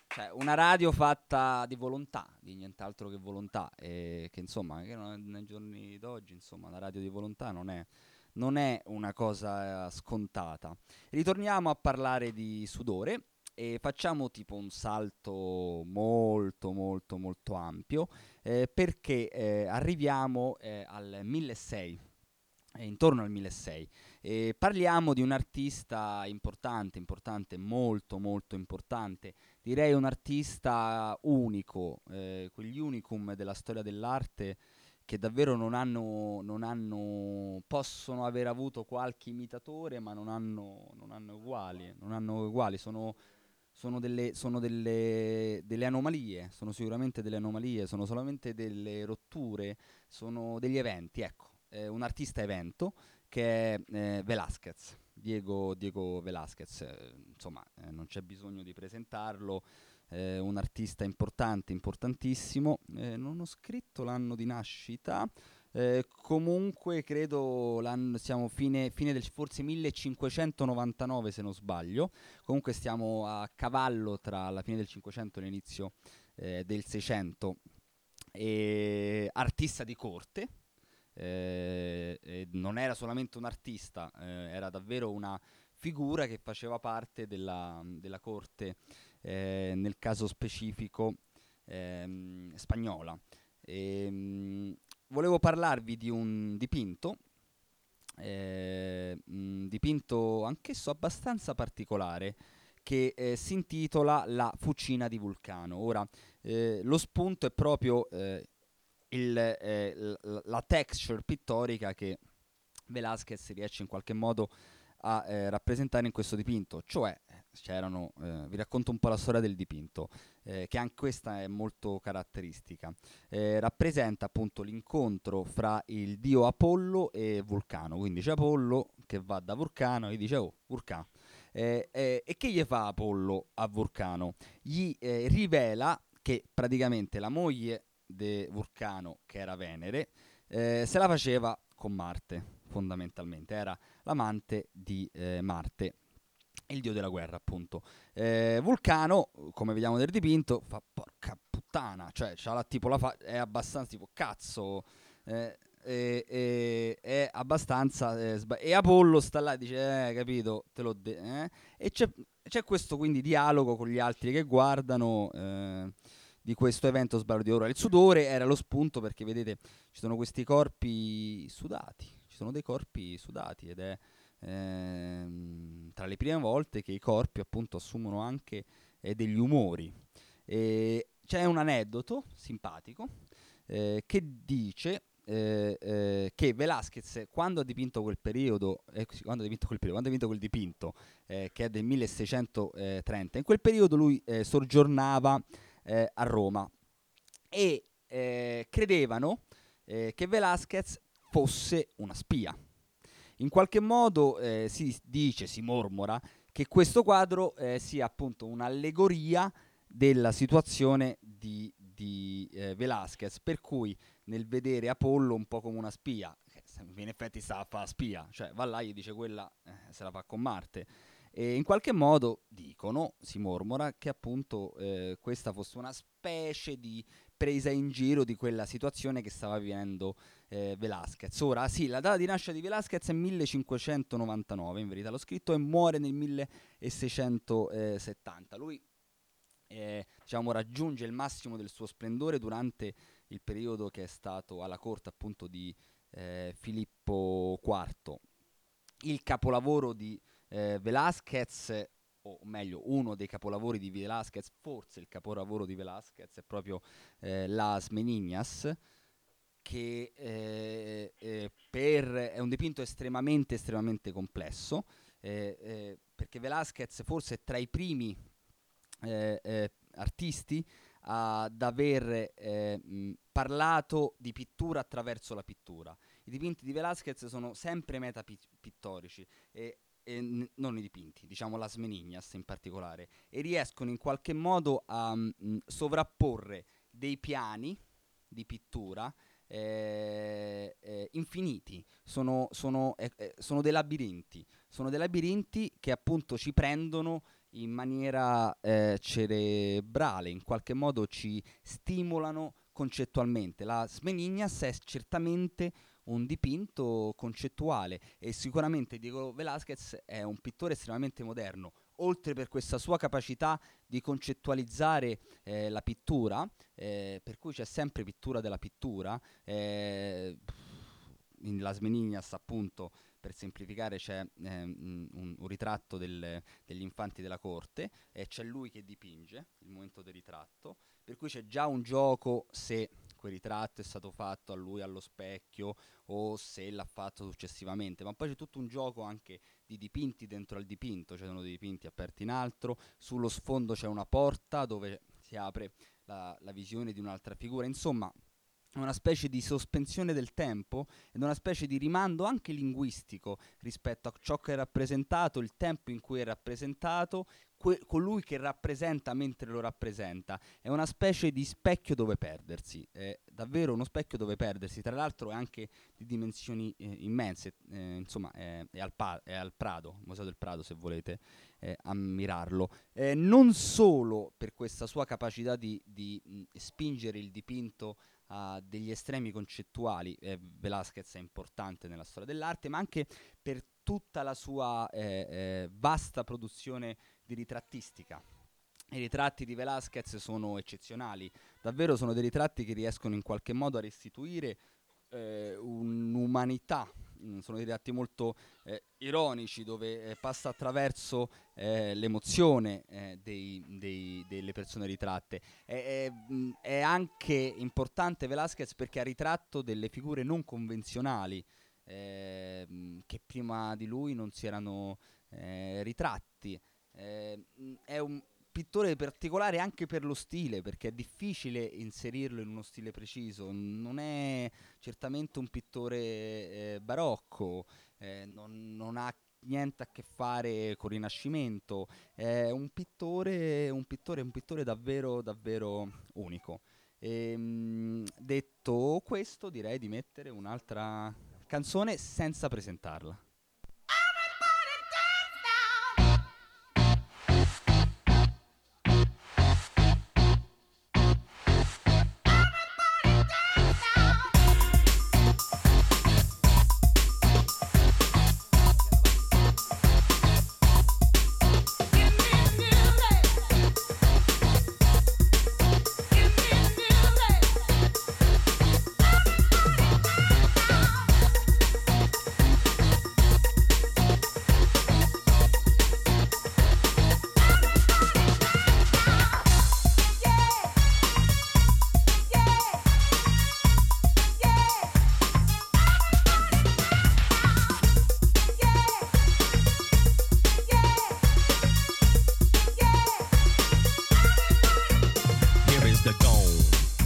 [0.07, 5.45] Cioè, una radio fatta di volontà, di nient'altro che volontà, e che insomma, che nei
[5.45, 7.85] giorni d'oggi, insomma, la radio di volontà non è,
[8.33, 10.75] non è una cosa eh, scontata.
[11.09, 13.23] Ritorniamo a parlare di sudore
[13.59, 18.07] e facciamo tipo un salto molto molto molto ampio
[18.41, 22.03] eh, perché eh, arriviamo eh, al 1600,
[22.77, 23.91] eh, intorno al 1600.
[24.21, 32.49] E parliamo di un artista importante, importante, molto molto importante, direi un artista unico, eh,
[32.53, 34.57] quegli unicum della storia dell'arte
[35.09, 41.11] che davvero non hanno, non hanno, possono aver avuto qualche imitatore, ma non hanno, non
[41.11, 43.15] hanno uguali, non hanno uguali, sono,
[43.71, 50.59] sono delle, sono delle, delle anomalie, sono sicuramente delle anomalie, sono solamente delle rotture, sono
[50.59, 52.93] degli eventi, ecco, eh, un artista evento
[53.29, 59.63] che è eh, Velázquez, Diego, Diego Velázquez, eh, insomma eh, non c'è bisogno di presentarlo,
[60.09, 65.27] eh, un artista importante, importantissimo, eh, non ho scritto l'anno di nascita,
[65.71, 67.79] eh, comunque credo
[68.15, 72.11] siamo fine, fine del forse 1599 se non sbaglio,
[72.43, 75.93] comunque stiamo a cavallo tra la fine del 500 e l'inizio
[76.35, 77.57] eh, del 600,
[78.31, 80.47] e artista di corte,
[81.13, 85.39] eh, non era solamente un artista, eh, era davvero una
[85.75, 88.77] figura che faceva parte della, della corte,
[89.21, 91.15] eh, nel caso specifico
[91.65, 93.17] ehm, spagnola.
[93.61, 94.75] Ehm,
[95.07, 97.17] volevo parlarvi di un dipinto,
[98.17, 102.35] eh, un dipinto anch'esso abbastanza particolare,
[102.83, 105.77] che eh, si intitola La fucina di Vulcano.
[105.77, 106.07] Ora,
[106.41, 108.47] eh, lo spunto è proprio eh,
[109.09, 112.17] il, eh, la texture pittorica che
[112.87, 114.49] Velázquez riesce in qualche modo
[115.01, 117.17] a eh, rappresentare in questo dipinto, cioè
[117.61, 120.09] c'erano, eh, vi racconto un po' la storia del dipinto,
[120.43, 122.93] eh, che anche questa è molto caratteristica.
[123.29, 129.39] Eh, rappresenta appunto l'incontro fra il dio Apollo e Vulcano, quindi c'è Apollo che va
[129.39, 131.07] da Vulcano e gli dice oh Vulcano.
[131.51, 134.35] Eh, eh, e che gli fa Apollo a Vulcano?
[134.61, 140.09] Gli eh, rivela che praticamente la moglie di Vulcano, che era Venere,
[140.47, 145.41] se la faceva con Marte, fondamentalmente, era l'amante di eh,
[146.71, 147.81] Il dio della guerra, appunto.
[148.13, 153.89] Eh, Vulcano, come vediamo nel dipinto, fa porca puttana, cioè la, tipo fa- è abbastanza
[153.89, 154.83] tipo cazzo.
[155.23, 160.65] Eh, e, e- è abbastanza eh, sba- e Apollo sta là e dice eh capito
[160.73, 161.49] te l'ho detto eh?
[161.77, 162.09] e c'è,
[162.43, 165.89] c'è questo quindi dialogo con gli altri che guardano eh,
[166.41, 169.57] di questo evento sbarro di oro il sudore era lo spunto perché vedete
[169.91, 173.97] ci sono questi corpi sudati ci sono dei corpi sudati ed è
[174.39, 178.63] ehm, tra le prime volte che i corpi appunto assumono anche
[179.01, 179.91] eh, degli umori.
[180.45, 183.07] E c'è un aneddoto simpatico
[183.67, 189.45] eh, che dice eh, eh, che Velázquez quando ha dipinto quel periodo, eh, quando ha
[189.45, 190.93] dipinto quel periodo, quando ha dipinto quel dipinto
[191.27, 195.39] eh, che è del 1630, in quel periodo lui soggiornava
[196.13, 196.69] a Roma
[197.47, 199.41] e credevano
[199.85, 202.55] che Velázquez fosse una spia.
[203.41, 206.19] In qualche modo eh, si dice, si mormora,
[206.51, 209.51] che questo quadro eh, sia appunto un'allegoria
[209.87, 215.89] della situazione di, di eh, Velázquez, per cui nel vedere Apollo un po' come una
[215.89, 216.37] spia,
[216.95, 220.11] in effetti sta a fare spia, cioè va là e dice quella eh, se la
[220.11, 220.85] fa con Marte.
[221.31, 227.05] E in qualche modo dicono, si mormora, che appunto eh, questa fosse una specie di
[227.39, 230.17] presa in giro di quella situazione che stava vivendo
[230.49, 231.39] eh, Velázquez.
[231.39, 235.57] Ora, sì, la data di nascita di Velázquez è 1599, in verità l'ho scritto, e
[235.57, 238.57] muore nel 1670.
[238.57, 238.77] Lui,
[239.67, 242.93] eh, diciamo, raggiunge il massimo del suo splendore durante
[243.27, 245.73] il periodo che è stato alla corte appunto di
[246.09, 248.19] eh, Filippo IV.
[249.03, 251.87] Il capolavoro di eh, Velázquez,
[252.23, 256.81] o meglio, uno dei capolavori di Velázquez, forse il capolavoro di Velázquez è proprio
[257.19, 258.71] eh, Las Meninas,
[259.61, 264.85] che eh, eh, per- è un dipinto estremamente, estremamente complesso,
[265.19, 268.15] eh, eh, perché Velázquez forse è tra i primi
[269.01, 270.65] eh, artisti
[271.01, 272.33] ad aver
[272.83, 275.95] mh, parlato di pittura attraverso la pittura.
[276.25, 281.75] I dipinti di Velázquez sono sempre metapittorici e, e n- non i dipinti, diciamo las
[281.75, 287.77] Meninas in particolare, e riescono in qualche modo a mh, sovrapporre dei piani
[288.27, 289.13] di pittura
[289.47, 296.37] eh, eh, infiniti, sono, sono, eh, eh, sono dei labirinti, sono dei labirinti che appunto
[296.37, 297.23] ci prendono
[297.53, 303.63] in maniera eh, cerebrale, in qualche modo ci stimolano concettualmente.
[303.63, 305.73] La Smenignas è certamente
[306.09, 312.77] un dipinto concettuale e sicuramente Diego Velázquez è un pittore estremamente moderno, oltre per questa
[312.77, 319.19] sua capacità di concettualizzare eh, la pittura, eh, per cui c'è sempre pittura della pittura.
[319.43, 320.37] eh,
[321.43, 327.37] in Las Meninas, appunto, per semplificare, c'è ehm, un, un ritratto del- degli infanti della
[327.37, 330.77] corte e c'è lui che dipinge il momento del ritratto,
[331.09, 334.99] per cui c'è già un gioco se quel ritratto è stato fatto a lui allo
[334.99, 335.73] specchio
[336.05, 340.59] o se l'ha fatto successivamente, ma poi c'è tutto un gioco anche di dipinti dentro
[340.59, 345.01] al dipinto, ci sono dei dipinti aperti in altro, sullo sfondo c'è una porta dove
[345.19, 348.13] si apre la, la visione di un'altra figura, insomma
[348.71, 354.09] è una specie di sospensione del tempo ed una specie di rimando anche linguistico rispetto
[354.09, 357.25] a ciò che è rappresentato, il tempo in cui è rappresentato,
[357.59, 360.39] que- colui che rappresenta mentre lo rappresenta.
[360.61, 365.29] È una specie di specchio dove perdersi, è davvero uno specchio dove perdersi, tra l'altro
[365.29, 369.99] è anche di dimensioni eh, immense, eh, insomma è, è al pa- è al Prado,
[370.05, 371.19] Museo del Prado se volete
[371.59, 372.69] eh, ammirarlo.
[372.93, 377.97] Eh, non solo per questa sua capacità di, di, mh, spingere il dipinto
[378.31, 383.07] a degli estremi concettuali, eh, Velázquez è importante nella storia dell'arte, ma anche
[383.41, 386.95] per tutta la sua eh, vasta produzione
[387.29, 388.19] di ritrattistica.
[388.91, 393.77] I ritratti di Velázquez sono eccezionali, davvero sono dei ritratti che riescono in qualche modo
[393.77, 394.57] a restituire
[395.09, 396.91] eh, un'umanità,
[397.23, 403.63] mm, sono dei ritratti molto eh, ironici dove eh, passa attraverso eh, l'emozione eh, dei-
[403.77, 405.39] dei- delle persone ritratte.
[405.65, 411.45] È, è, mh, è anche importante Velázquez perché ha ritratto delle figure non convenzionali
[411.83, 414.97] ehm, che prima di lui non si erano
[415.29, 416.59] eh, ritratti.
[416.99, 417.45] Eh,
[417.85, 418.21] è un
[418.51, 423.51] pittore particolare anche per lo stile, perché è difficile inserirlo in uno stile preciso.
[423.51, 427.65] Non è certamente un pittore eh, barocco,
[427.99, 431.87] eh, non, non ha niente a che fare con il Rinascimento.
[432.13, 436.59] È un pittore, un pittore, un pittore davvero, davvero unico.
[436.99, 443.28] Ehm, detto questo, direi di mettere un'altra canzone senza presentarla.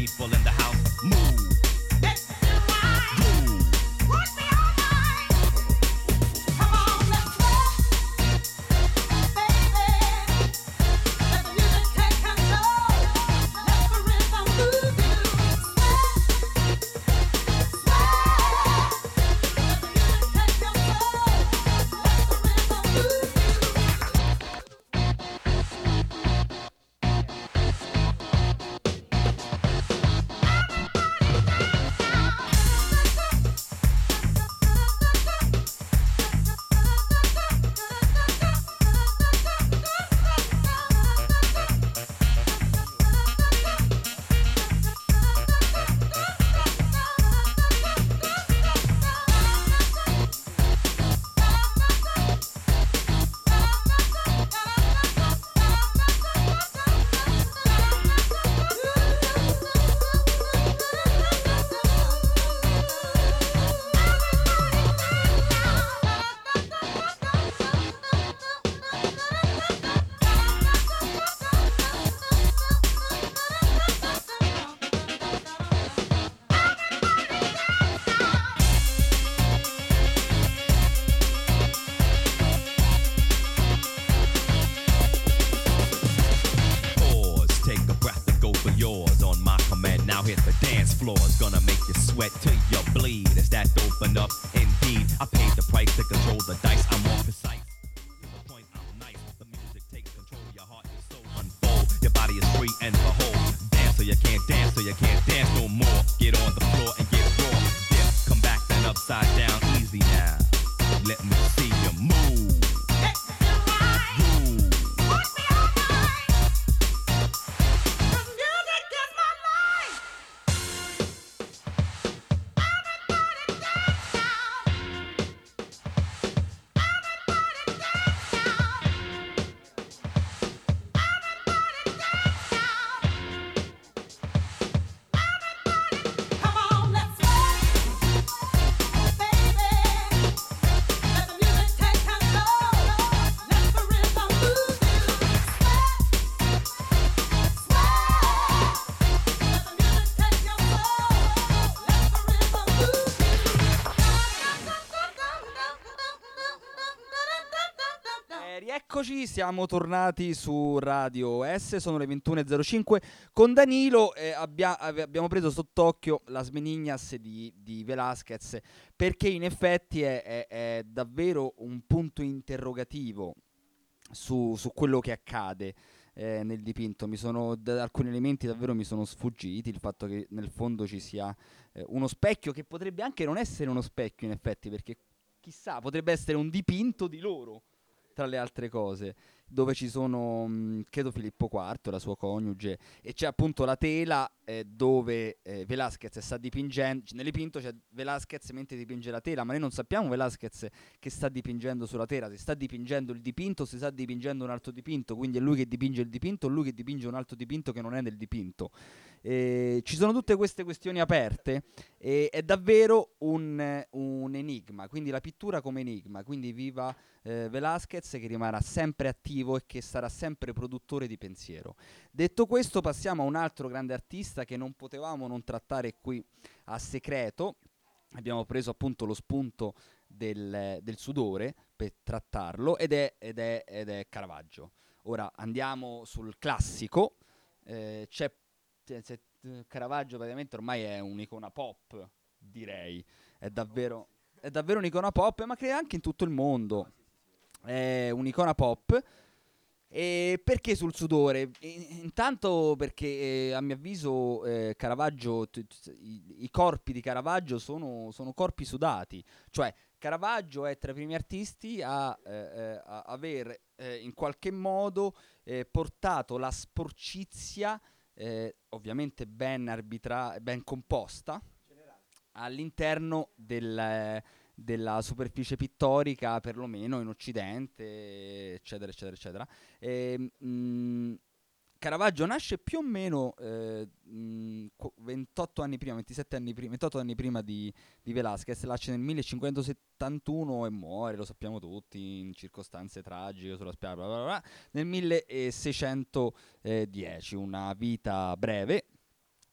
[0.00, 1.49] people in the house, move.
[159.00, 163.00] Eccoci, siamo tornati su Radio S, sono le 21.05
[163.32, 168.58] con Danilo e abbia- abbiamo preso sott'occhio la Smenignas di, di Velasquez
[168.94, 173.36] perché in effetti è, è- è davvero un punto interrogativo
[174.10, 175.74] su, su quello che accade
[176.12, 177.08] eh, nel dipinto.
[177.16, 181.34] Sono, da- alcuni elementi davvero mi sono sfuggiti, il fatto che nel fondo ci sia
[181.72, 184.98] eh, uno specchio che potrebbe anche non essere uno specchio in effetti perché
[185.40, 187.62] chissà, potrebbe essere un dipinto di loro
[188.12, 189.14] tra le altre cose,
[189.46, 194.30] dove ci sono, mh, credo Filippo IV, la sua coniuge, e c'è appunto la tela
[194.44, 199.52] eh, dove eh, Velasquez sta dipingendo, nel dipinto c'è Velasquez mentre dipinge la tela, ma
[199.52, 200.66] noi non sappiamo Velasquez
[200.98, 204.70] che sta dipingendo sulla tela, si sta dipingendo il dipinto, si sta dipingendo un altro
[204.70, 207.72] dipinto, quindi è lui che dipinge il dipinto, o lui che dipinge un altro dipinto
[207.72, 208.70] che non è nel dipinto.
[209.22, 211.64] Eh, ci sono tutte queste questioni aperte
[211.98, 218.10] e è davvero un, un enigma, quindi la pittura come enigma, quindi viva eh, Velasquez
[218.12, 221.76] che rimarrà sempre attivo e che sarà sempre produttore di pensiero.
[222.10, 226.24] Detto questo passiamo a un altro grande artista che non potevamo non trattare qui
[226.64, 227.56] a segreto,
[228.12, 229.74] abbiamo preso appunto lo spunto
[230.06, 234.72] del, del sudore per trattarlo ed è, ed è- ed è Caravaggio.
[235.04, 237.16] Ora andiamo sul classico,
[237.64, 238.30] eh, c'è,
[238.90, 243.04] c'è- c'è- eh, Caravaggio praticamente ormai è un'icona pop, direi,
[243.38, 244.08] è davvero,
[244.40, 246.92] è davvero un'icona pop, ma credo anche in tutto il mondo.
[247.62, 249.02] È un'icona pop.
[249.92, 251.50] E perché sul sudore?
[251.60, 253.06] Intanto perché
[253.48, 258.32] eh, a mio avviso eh, Caravaggio, t- t- i, i corpi di Caravaggio sono, sono
[258.32, 263.96] corpi sudati, cioè Caravaggio è tra i primi artisti a, eh, eh, a aver eh,
[263.96, 265.14] in qualche modo
[265.68, 267.80] portato la sporcizia,
[268.20, 271.42] eh, ovviamente ben, arbitra- ben composta,
[272.32, 274.22] all'interno del,
[274.54, 279.48] della superficie pittorica, perlomeno in Occidente, eccetera, eccetera, eccetera.
[279.78, 281.14] E, mm,
[281.80, 286.98] Caravaggio nasce più o meno eh, mm, qu- 28 anni prima, 27 anni prima, 28
[286.98, 287.72] anni prima di,
[288.02, 293.94] di Velázquez, nasce nel 1571 e muore, lo sappiamo tutti, in circostanze tragiche sulla spiaggia,
[293.94, 298.84] bla bla bla, nel 1610, una vita breve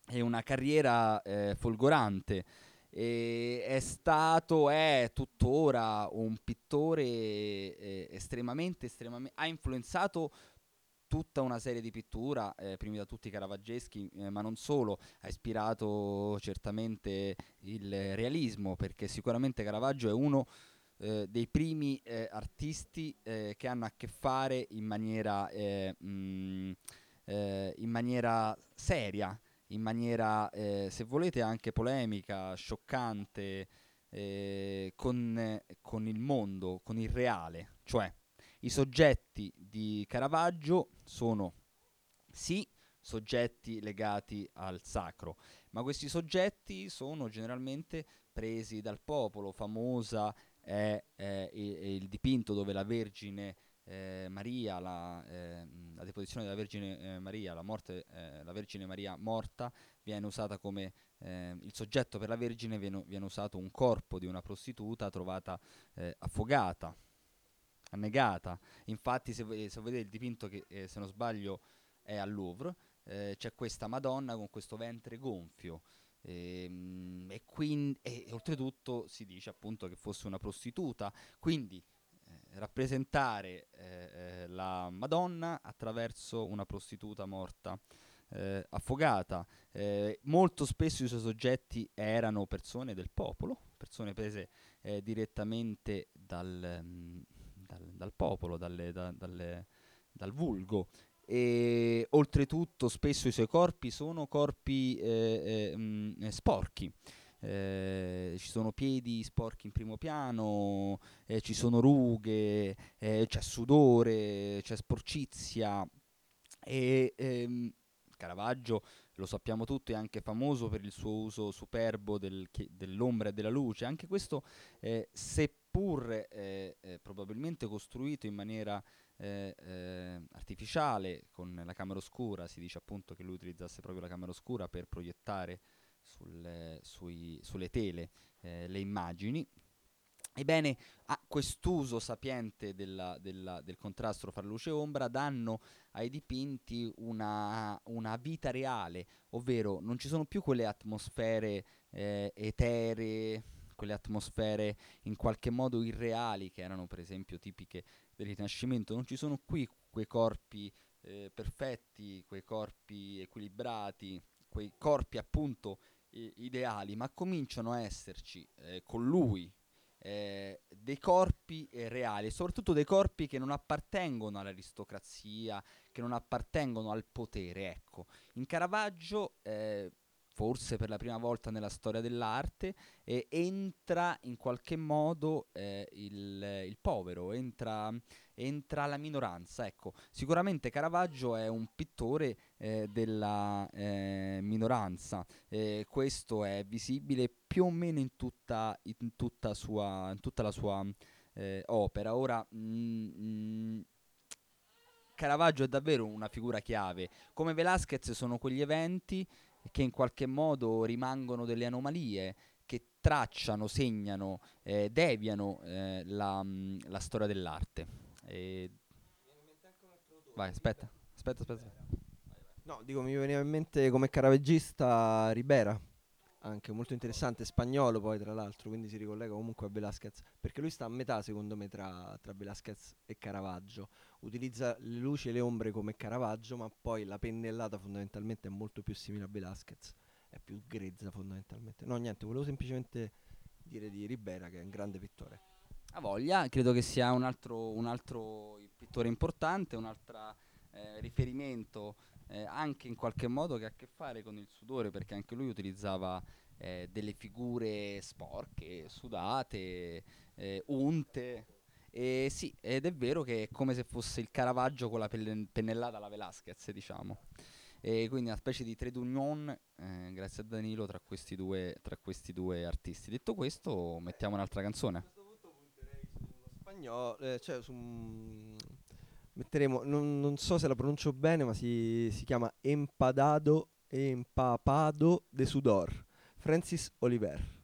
[0.10, 2.44] e una carriera eh, folgorante.
[2.90, 10.32] E è stato, è tuttora un pittore eh, estremamente, estremamente, ha influenzato
[11.08, 15.28] tutta una serie di pittura, eh, primi da tutti caravaggeschi, eh, ma non solo, ha
[15.28, 20.48] ispirato certamente il realismo, perché sicuramente Caravaggio è uno
[21.00, 25.48] eh, dei primi eh, artisti eh, che hanno a che fare in maniera,
[25.98, 26.72] mh,
[27.26, 33.68] eh, in maniera seria, in maniera, se volete, anche polemica, scioccante,
[34.96, 37.74] con, con il mondo, con il reale.
[37.84, 38.12] Cioè,
[38.68, 41.54] i soggetti di Caravaggio sono
[42.30, 42.68] sì
[43.00, 45.38] soggetti legati al sacro,
[45.70, 49.54] ma questi soggetti sono generalmente presi dal popolo.
[49.54, 53.56] Famosa è, eh, il, è il dipinto dove la Vergine
[53.86, 58.86] eh, Maria, la, ehm, la deposizione della Vergine eh, Maria, la morte, eh, la Vergine
[58.86, 59.72] Maria morta,
[60.04, 64.26] viene usata come ehm, il soggetto per la Vergine, viene, viene usato un corpo di
[64.26, 65.58] una prostituta trovata
[65.94, 66.94] eh, affogata,
[67.92, 68.60] annegata.
[68.86, 71.62] Infatti, se, se vedete il dipinto che eh, se non sbaglio
[72.02, 75.82] è al Louvre, eh, c'è questa Madonna con questo ventre gonfio.
[76.22, 81.12] ehm, e, quindi, e oltretutto si dice appunto che fosse una prostituta.
[81.40, 81.78] Quindi
[82.28, 87.80] eh, rappresentare eh, eh, la Madonna attraverso una prostituta morta.
[88.30, 89.48] eh, affogata
[90.24, 94.50] molto spesso i suoi soggetti erano persone del popolo persone prese
[95.02, 97.22] direttamente dal, mm,
[97.68, 99.68] dal- dal popolo dalle- da- dalle-
[100.12, 100.88] dal vulgo.
[101.26, 106.92] E oltretutto spesso i suoi corpi sono corpi eh, eh, mm, eh, sporchi.
[107.40, 114.60] Eh, ci sono piedi sporchi in primo piano, eh, ci sono rughe, eh, c'è sudore,
[114.64, 115.88] c'è sporcizia.
[116.64, 117.72] E ehm,
[118.18, 118.84] Caravaggio,
[119.16, 123.50] lo sappiamo tutti, è anche famoso per il suo uso superbo del dell'ombra e della
[123.50, 123.86] luce.
[123.86, 124.44] Anche questo,
[124.80, 125.10] eh,
[125.78, 128.84] seppur eh, eh, probabilmente costruito in maniera
[129.18, 134.08] eh, eh, artificiale con la camera oscura, si dice appunto che lui utilizzasse proprio la
[134.08, 135.62] camera oscura per proiettare
[136.02, 138.10] sul- sui- sulle tele
[138.40, 139.48] eh, le immagini.
[140.34, 145.60] Ebbene, a quest'uso sapiente della- della- del contrasto fra luce e ombra danno
[145.92, 153.44] ai dipinti una, una vita reale, ovvero non ci sono più quelle atmosfere eh, eteree,
[153.78, 157.84] quelle atmosfere in qualche modo irreali che erano per esempio tipiche
[158.16, 165.20] del Rinascimento, non ci sono qui quei corpi eh, perfetti, quei corpi equilibrati, quei corpi
[165.20, 169.54] appunto i- ideali, ma cominciano a esserci eh, con lui
[170.00, 176.92] eh, dei corpi eh, reali, soprattutto dei corpi che non appartengono all'aristocrazia, che non appartengono
[176.92, 177.70] al potere.
[177.72, 179.92] Ecco, in Caravaggio, eh,
[180.38, 186.64] forse per la prima volta nella storia dell'arte, eh, entra in qualche modo eh, il,
[186.68, 187.92] il povero, entra,
[188.36, 189.66] entra la minoranza.
[189.66, 195.26] Ecco, sicuramente Caravaggio è un pittore eh, della eh, minoranza.
[195.90, 200.86] Questo è visibile più o meno in tutta, in tutta, sua, in tutta la sua
[201.34, 202.16] eh, opera.
[202.16, 203.82] Ora, mm, mm,
[205.16, 207.10] Caravaggio è davvero una figura chiave.
[207.34, 209.28] Come Velázquez sono quegli eventi
[209.72, 216.80] che in qualche modo rimangono delle anomalie, che tracciano, segnano, eh, deviano eh, la, mm,
[216.88, 217.88] la storia dell'arte.
[218.26, 218.70] E-
[220.36, 221.72] Vai, aspetta, aspetta, aspetta.
[222.64, 225.80] No, dico, mi veniva in mente come caravaggista Ribera,
[226.40, 230.70] anche molto interessante, spagnolo poi tra l'altro, quindi si ricollega comunque a Velázquez, perché lui
[230.70, 233.90] sta a metà secondo me tra, tra Velázquez e Caravaggio,
[234.20, 238.82] utilizza le luci e le ombre come Caravaggio, ma poi la pennellata fondamentalmente è molto
[238.82, 239.94] più simile a Velázquez,
[240.30, 241.86] è più grezza fondamentalmente.
[241.86, 243.12] No, niente, volevo semplicemente
[243.64, 245.42] dire di Ribera che è un grande pittore.
[245.94, 250.36] Ha voglia, credo che sia un altro, un altro pittore importante, un altro
[251.00, 251.96] riferimento
[252.28, 255.36] eh, anche in qualche modo che ha a che fare con il sudore, perché anche
[255.36, 256.22] lui utilizzava
[256.58, 260.04] eh, delle figure sporche, sudate,
[260.36, 261.46] eh, unte.
[261.98, 265.48] E sì, ed è vero che è come se fosse il Caravaggio con la pelle-
[265.52, 267.22] pennellata alla Velázquez, diciamo.
[267.82, 271.98] E quindi una specie di trade union, eh, grazie a Danilo, tra questi, due, tra
[271.98, 273.10] questi due artisti.
[273.10, 275.06] Detto questo, mettiamo un'altra canzone.
[276.60, 278.56] Spagnolo, eh, cioè su un-
[279.34, 285.48] metteremo, non, non so se la pronuncio bene, ma si, si chiama Empadado Empapado de
[285.48, 287.57] Sudor, Francis Oliver.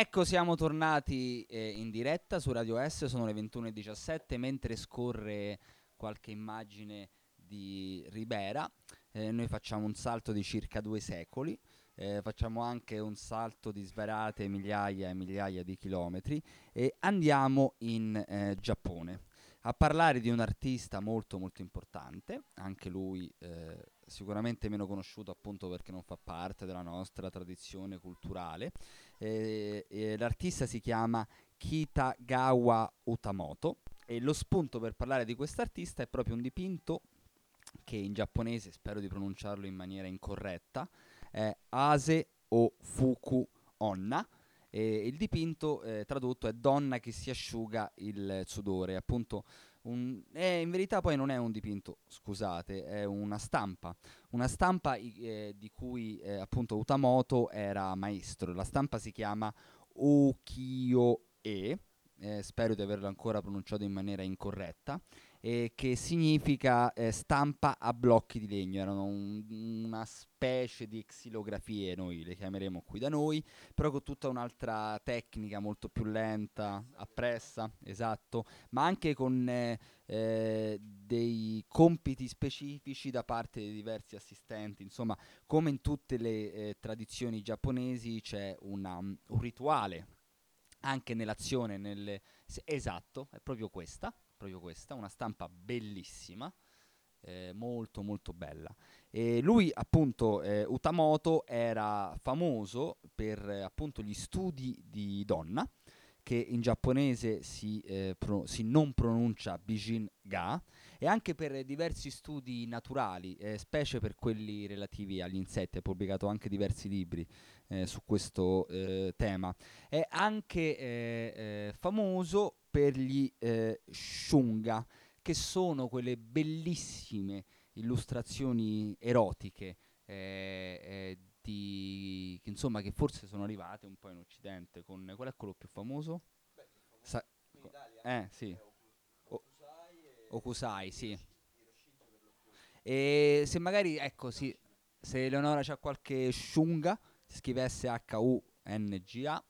[0.00, 5.58] Ecco, siamo tornati eh, in diretta su Radio S, sono le 21.17, mentre scorre
[5.96, 8.70] qualche immagine di Ribera,
[9.10, 11.58] eh, noi facciamo un salto di circa due secoli,
[11.96, 16.40] eh, facciamo anche un salto di svariate migliaia e migliaia di chilometri
[16.72, 19.22] e andiamo in eh, Giappone
[19.62, 25.68] a parlare di un artista molto molto importante, anche lui eh, sicuramente meno conosciuto appunto
[25.68, 28.72] perché non fa parte della nostra tradizione culturale.
[29.18, 36.06] Eh, eh, l'artista si chiama Kitagawa Utamoto e lo spunto per parlare di quest'artista è
[36.06, 37.02] proprio un dipinto
[37.84, 40.88] che in giapponese, spero di pronunciarlo in maniera incorretta,
[41.30, 43.46] è Ase o Fuku
[43.78, 44.26] Onna.
[44.70, 49.44] E il dipinto eh, tradotto è donna che si asciuga il sudore, appunto
[49.82, 53.96] un- eh, in verità poi non è un dipinto, scusate, è una stampa,
[54.30, 59.52] una stampa eh, di cui eh, appunto Utamoto era maestro, la stampa si chiama
[59.94, 61.78] Ukiyo-e,
[62.20, 65.00] eh, spero di averlo ancora pronunciato in maniera incorretta,
[65.40, 69.44] eh, che significa eh, stampa a blocchi di legno, erano un-
[69.84, 73.42] una specie di xilografie, noi le chiameremo qui da noi,
[73.74, 80.78] però con tutta un'altra tecnica molto più lenta, appressa, esatto, ma anche con eh, eh,
[80.80, 85.16] dei compiti specifici da parte di diversi assistenti, insomma,
[85.46, 90.06] come in tutte le eh, tradizioni giapponesi c'è una, un rituale
[90.80, 92.22] anche nell'azione, nelle...
[92.64, 96.50] esatto, è proprio questa, proprio questa, una stampa bellissima,
[97.20, 98.74] eh, molto molto bella.
[99.10, 105.68] E lui appunto, eh, Utamoto, era famoso per eh, appunto gli studi di donna,
[106.22, 110.62] che in giapponese si, eh, pro- si non pronuncia Bijin Ga,
[110.98, 115.78] e anche per diversi studi naturali, eh, specie per quelli relativi agli insetti.
[115.78, 117.26] Ha pubblicato anche diversi libri
[117.68, 119.54] eh, su questo eh, tema.
[119.88, 124.86] È anche eh, famoso per gli eh, shunga,
[125.22, 133.86] che sono quelle bellissime illustrazioni erotiche eh, eh, di, che, insomma, che forse sono arrivate
[133.86, 134.82] un po' in Occidente.
[134.84, 136.22] Con, qual è quello più famoso?
[137.00, 137.24] Sa-
[138.02, 138.56] eh, sì.
[139.28, 139.44] O-
[140.30, 141.18] Okusai, sì.
[142.82, 144.56] E se magari, ecco, sì,
[145.00, 149.44] se Eleonora c'ha qualche shunga, si scrive S-H-U-N-G-A.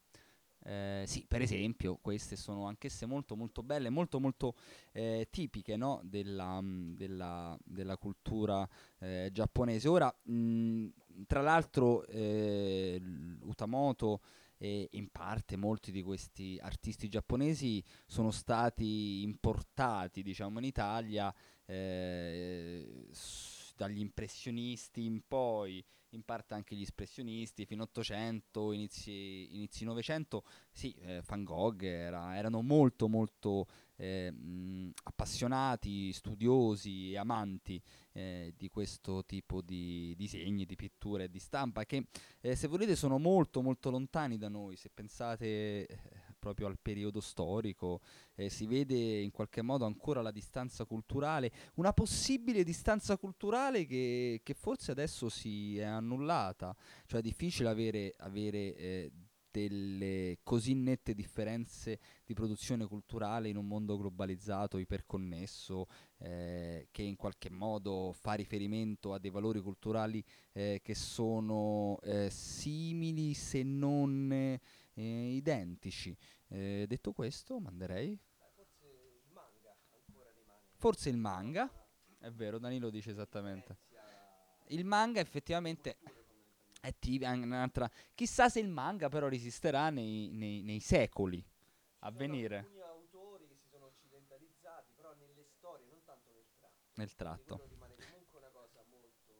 [0.68, 4.54] Eh, sì, per esempio, queste sono anch'esse molto molto belle, molto molto
[4.92, 8.68] eh, tipiche no, della, mm, della- della cultura
[8.98, 9.88] eh, giapponese.
[9.88, 10.86] Ora, mh,
[11.26, 13.00] tra l'altro, eh,
[13.44, 14.20] Utamoto
[14.58, 21.32] e in parte molti di questi artisti giapponesi sono stati importati, diciamo, in Italia
[21.64, 23.06] eh,
[23.76, 31.22] dagli impressionisti in poi, in parte anche gli espressionisti, fino 800, inizi, 900, sì, eh,
[31.26, 33.66] Van Gogh era- erano molto molto
[33.96, 37.82] eh, mh, appassionati, studiosi, amanti
[38.12, 42.06] eh, di questo tipo di disegni, di pitture e di stampa che
[42.40, 45.98] eh, se volete sono molto molto lontani da noi, se pensate eh,
[46.48, 48.00] proprio al periodo storico,
[48.34, 54.40] eh, si vede in qualche modo ancora la distanza culturale, una possibile distanza culturale che,
[54.42, 59.12] che forse adesso si è annullata, cioè è difficile avere, avere eh,
[59.50, 65.86] delle così nette differenze di produzione culturale in un mondo globalizzato, iperconnesso,
[66.18, 72.30] eh, che in qualche modo fa riferimento a dei valori culturali eh, che sono eh,
[72.30, 74.30] simili se non
[74.98, 76.16] eh, identici.
[76.48, 78.18] Eh, detto questo, manderei.
[80.74, 81.70] Forse il manga,
[82.18, 83.78] è vero, Danilo dice esattamente.
[84.66, 85.98] Il manga effettivamente
[86.80, 87.90] è è un'altra.
[88.14, 91.44] Chissà se il manga però resisterà nei, nei- nei secoli
[92.00, 92.66] a venire
[96.94, 97.60] nel tratto.
[97.68, 97.94] rimane.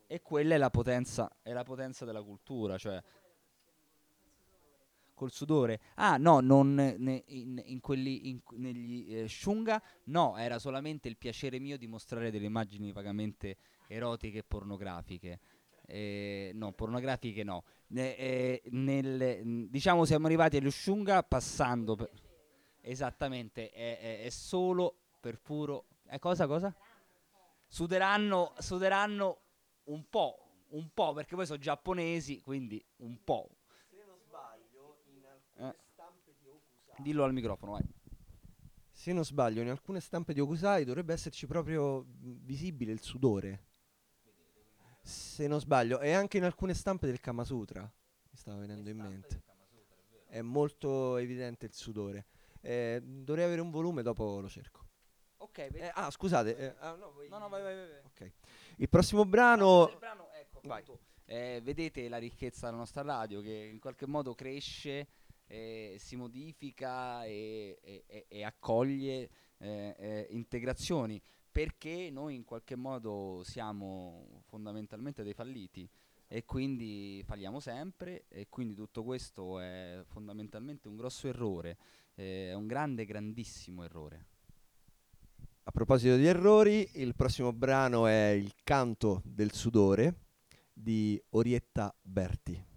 [0.07, 3.03] E quella è la potenza, è la potenza della cultura, cioè
[5.19, 5.81] col sudore.
[5.97, 11.17] Ah, no, non ne- in, in quelli in, negli eh, Shunga, no, era solamente il
[11.17, 13.57] piacere mio di mostrare delle immagini vagamente
[13.89, 15.41] erotiche e pornografiche.
[15.87, 17.65] Eh, no, pornografiche no.
[17.93, 22.11] Eh, nel- diciamo siamo arrivati allo Shunga passando per-
[22.83, 26.75] esattamente, è, è- è solo per puro eh, cosa cosa?
[27.67, 29.41] Suderanno, suderanno
[29.85, 33.49] un po', un po' perché poi sono giapponesi, quindi un po'.
[33.91, 35.77] Se non sbaglio, in alcune Eh.
[35.93, 36.88] stampe di Okusai...
[36.99, 37.85] Dillo al microfono, vai.
[38.91, 43.67] Se non sbaglio, in alcune stampe di Okusai dovrebbe esserci proprio visibile il sudore.
[45.01, 48.99] Se non sbaglio, e anche in alcune stampe del Kama Sutra, mi stava venendo in
[48.99, 49.43] mente.
[50.27, 52.27] È molto evidente il sudore.
[52.61, 54.87] Eh, dovrei avere un volume, dopo lo cerco.
[55.39, 56.57] Ok, Eh, ah, scusate.
[56.57, 57.89] eh, ah, no, voi- No, no, vai, vai, vai.
[57.89, 58.01] vai.
[58.05, 58.33] Ok.
[58.79, 59.89] Il prossimo brano...
[59.89, 64.35] Il brano, ecco, appunto, eh, vedete la ricchezza della nostra radio che in qualche modo
[64.35, 65.07] cresce,
[65.49, 71.21] eh, si modifica e, e- e- accoglie eh, eh, integrazioni
[71.51, 75.89] perché noi in qualche modo siamo fondamentalmente dei falliti
[76.29, 81.79] e quindi falliamo sempre e quindi tutto questo è fondamentalmente un grosso errore,
[82.15, 84.27] eh, è un grande, grandissimo errore.
[85.65, 90.27] A proposito di errori, il prossimo brano è Il canto del sudore
[90.73, 92.68] di Orietta Berti.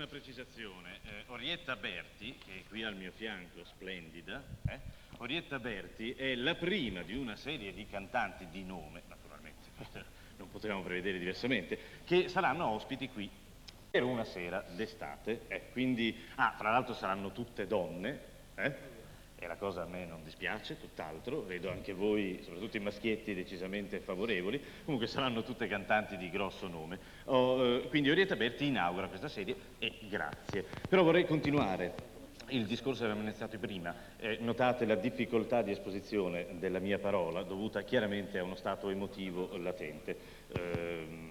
[0.00, 4.80] Una precisazione, eh, Orietta Berti, che è qui al mio fianco, splendida, eh,
[5.18, 9.68] Orietta Berti è la prima di una serie di cantanti di nome, naturalmente,
[10.38, 13.30] non potevamo prevedere diversamente, che saranno ospiti qui
[13.90, 15.42] per una sera d'estate.
[15.48, 18.20] eh, quindi, ah, fra l'altro saranno tutte donne,
[18.54, 18.74] eh,
[19.42, 23.98] e la cosa a me non dispiace, tutt'altro, vedo anche voi, soprattutto i maschietti, decisamente
[23.98, 26.98] favorevoli, comunque saranno tutte cantanti di grosso nome.
[27.24, 30.62] Oh, eh, quindi Orietta Berti inaugura questa serie e grazie.
[30.86, 32.08] Però vorrei continuare
[32.48, 33.94] il discorso che avevamo iniziato prima.
[34.18, 39.56] Eh, notate la difficoltà di esposizione della mia parola, dovuta chiaramente a uno stato emotivo
[39.56, 40.16] latente.
[40.48, 41.29] Bene.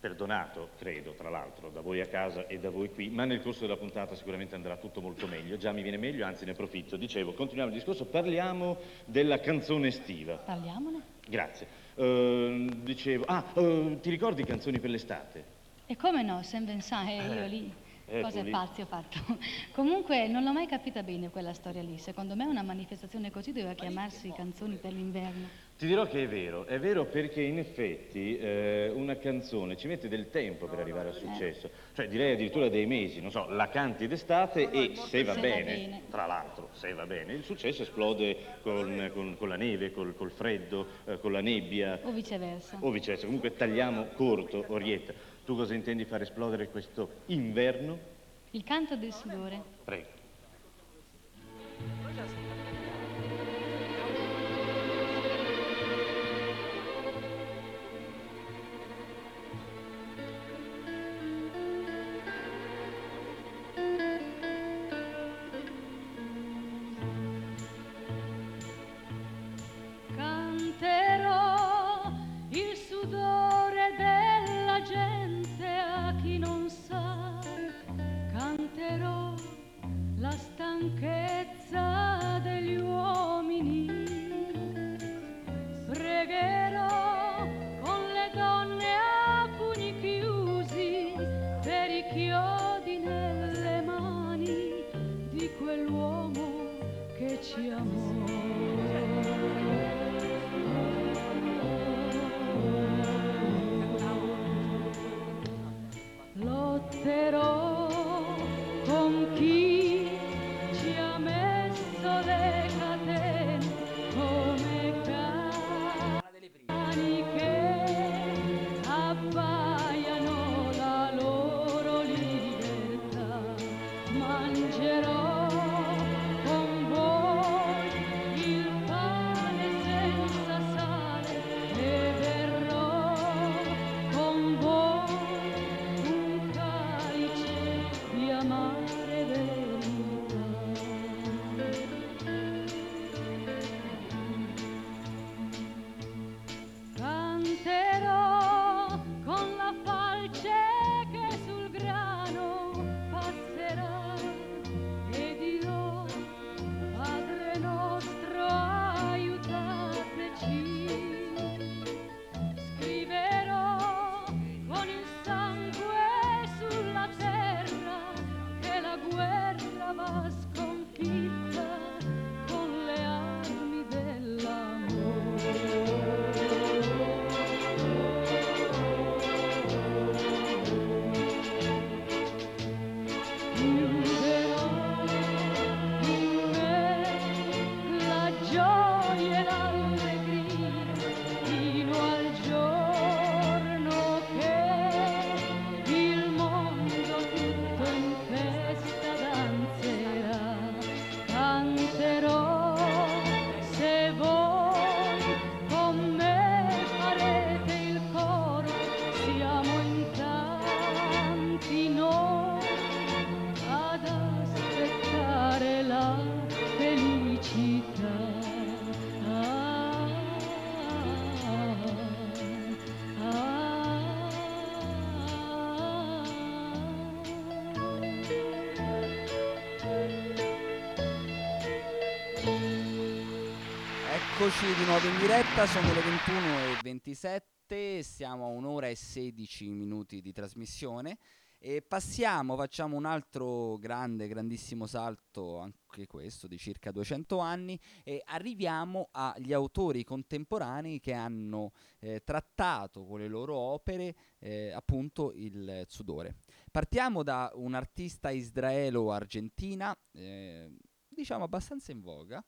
[0.00, 3.60] Perdonato, credo, tra l'altro, da voi a casa e da voi qui, ma nel corso
[3.60, 5.58] della puntata sicuramente andrà tutto molto meglio.
[5.58, 6.96] Già mi viene meglio, anzi ne approfitto.
[6.96, 10.36] Dicevo, continuiamo il discorso, parliamo della canzone estiva.
[10.36, 11.02] Parliamone.
[11.28, 11.66] Grazie.
[11.96, 15.44] Ehm, dicevo, ah, eh, ti ricordi canzoni per l'estate?
[15.84, 17.70] E come no, Saint Vincent, e io lì.
[18.06, 18.50] eh, Cose lì.
[18.50, 19.18] pazze ho fatto.
[19.72, 21.98] Comunque non l'ho mai capita bene quella storia lì.
[21.98, 25.68] Secondo me una manifestazione così doveva chiamarsi Canzoni per l'inverno.
[25.80, 30.08] Ti dirò che è vero, è vero perché in effetti eh, una canzone ci mette
[30.08, 34.06] del tempo per arrivare al successo, cioè direi addirittura dei mesi, non so, la canti
[34.06, 36.02] d'estate e se va bene.
[36.10, 40.30] tra l'altro, se va bene, il successo esplode con, con- con la neve, col, col
[40.30, 42.76] freddo, eh, con la nebbia O viceversa.
[42.80, 43.24] o viceversa.
[43.24, 45.14] Comunque tagliamo corto, Orietta.
[45.46, 47.98] Tu cosa intendi far esplodere questo inverno?
[48.50, 49.62] Il canto del sudore.
[49.82, 50.08] Prego.
[234.50, 236.00] Eccoci di nuovo in diretta, sono le
[236.82, 241.18] 21.27, siamo a un'ora e 16 minuti di trasmissione
[241.56, 248.22] e passiamo, facciamo un altro grande, grandissimo salto, anche questo di circa 200 anni, e
[248.24, 251.70] arriviamo agli autori contemporanei che hanno
[252.00, 256.38] eh, trattato con le loro opere eh, appunto il sudore.
[256.72, 260.68] Partiamo da un'artista israelo-argentina, eh,
[261.08, 262.44] diciamo abbastanza in voga,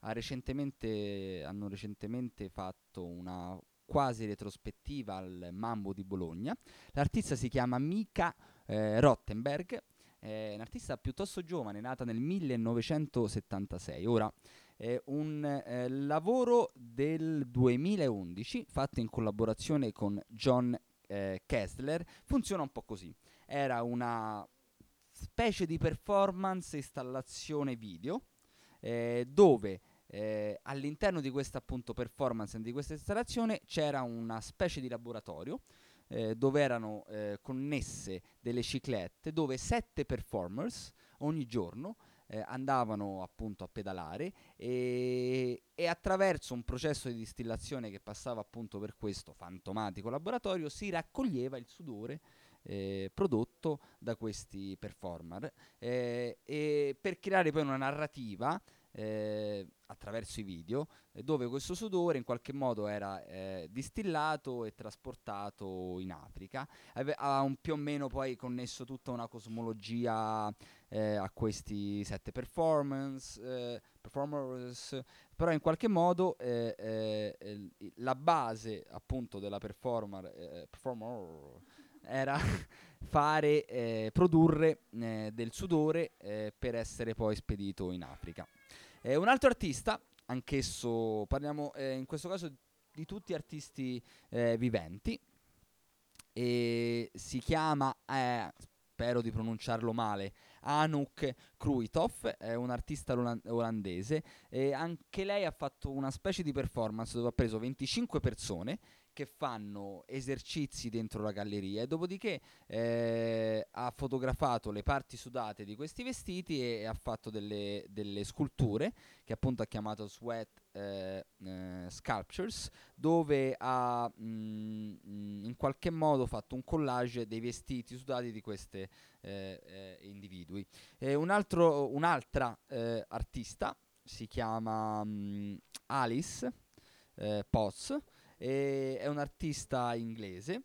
[0.00, 6.54] ha recentemente, hanno recentemente fatto una quasi retrospettiva al Mambo di Bologna.
[6.92, 8.34] L'artista si chiama Mika
[8.66, 9.82] eh, Rottenberg,
[10.18, 14.06] è un'artista piuttosto giovane, nata nel 1976.
[14.06, 14.32] Ora,
[14.76, 22.04] è un eh, lavoro del 2011 fatto in collaborazione con John eh, Kessler.
[22.24, 23.14] Funziona un po' così.
[23.46, 24.46] Era una
[25.10, 28.22] specie di performance installazione video
[28.80, 34.88] eh, dove eh, all'interno di questa appunto performance di questa installazione c'era una specie di
[34.88, 35.60] laboratorio
[36.08, 41.96] eh, dove erano eh, connesse delle ciclette dove sette performers ogni giorno
[42.28, 48.78] eh, andavano appunto a pedalare e, e attraverso un processo di distillazione che passava appunto
[48.78, 52.20] per questo fantomatico laboratorio si raccoglieva il sudore
[52.66, 55.52] eh, prodotto da questi performer.
[55.78, 58.60] Eh, e per creare poi una narrativa
[58.98, 64.74] eh, attraverso i video eh, dove questo sudore in qualche modo era eh, distillato e
[64.74, 66.66] trasportato in Africa.
[66.94, 70.52] Ave- ha un più o meno poi connesso tutta una cosmologia
[70.88, 75.00] eh, a questi sette performance performers
[75.34, 81.60] però in qualche modo la base appunto della performer, performer
[82.06, 82.38] era
[83.08, 88.46] fare eh, produrre eh, del sudore eh, per essere poi spedito in Africa.
[89.02, 92.52] Eh, un altro artista, anch'esso parliamo eh, in questo caso
[92.92, 95.20] di tutti artisti eh, viventi,
[96.32, 97.96] e si chiama,
[98.96, 105.90] spero di pronunciarlo male, Anouk Kruithoff, è un'artista olan- olandese e anche lei ha fatto
[105.90, 108.78] una specie di performance dove ha preso 25 persone
[109.16, 115.74] che fanno esercizi dentro la galleria e dopodiché eh, ha fotografato le parti sudate di
[115.74, 118.92] questi vestiti e, e ha fatto delle, delle sculture
[119.24, 126.26] che appunto ha chiamato Sweat eh, eh, Sculptures dove ha mm, mm, in qualche modo
[126.26, 128.86] fatto un collage dei vestiti sudati di questi
[130.02, 130.64] individui.
[130.98, 135.56] E un altro, un'altra eh, artista si chiama mm,
[135.86, 136.52] Alice
[137.16, 137.98] eh, Potts
[138.36, 140.62] e è un'artista inglese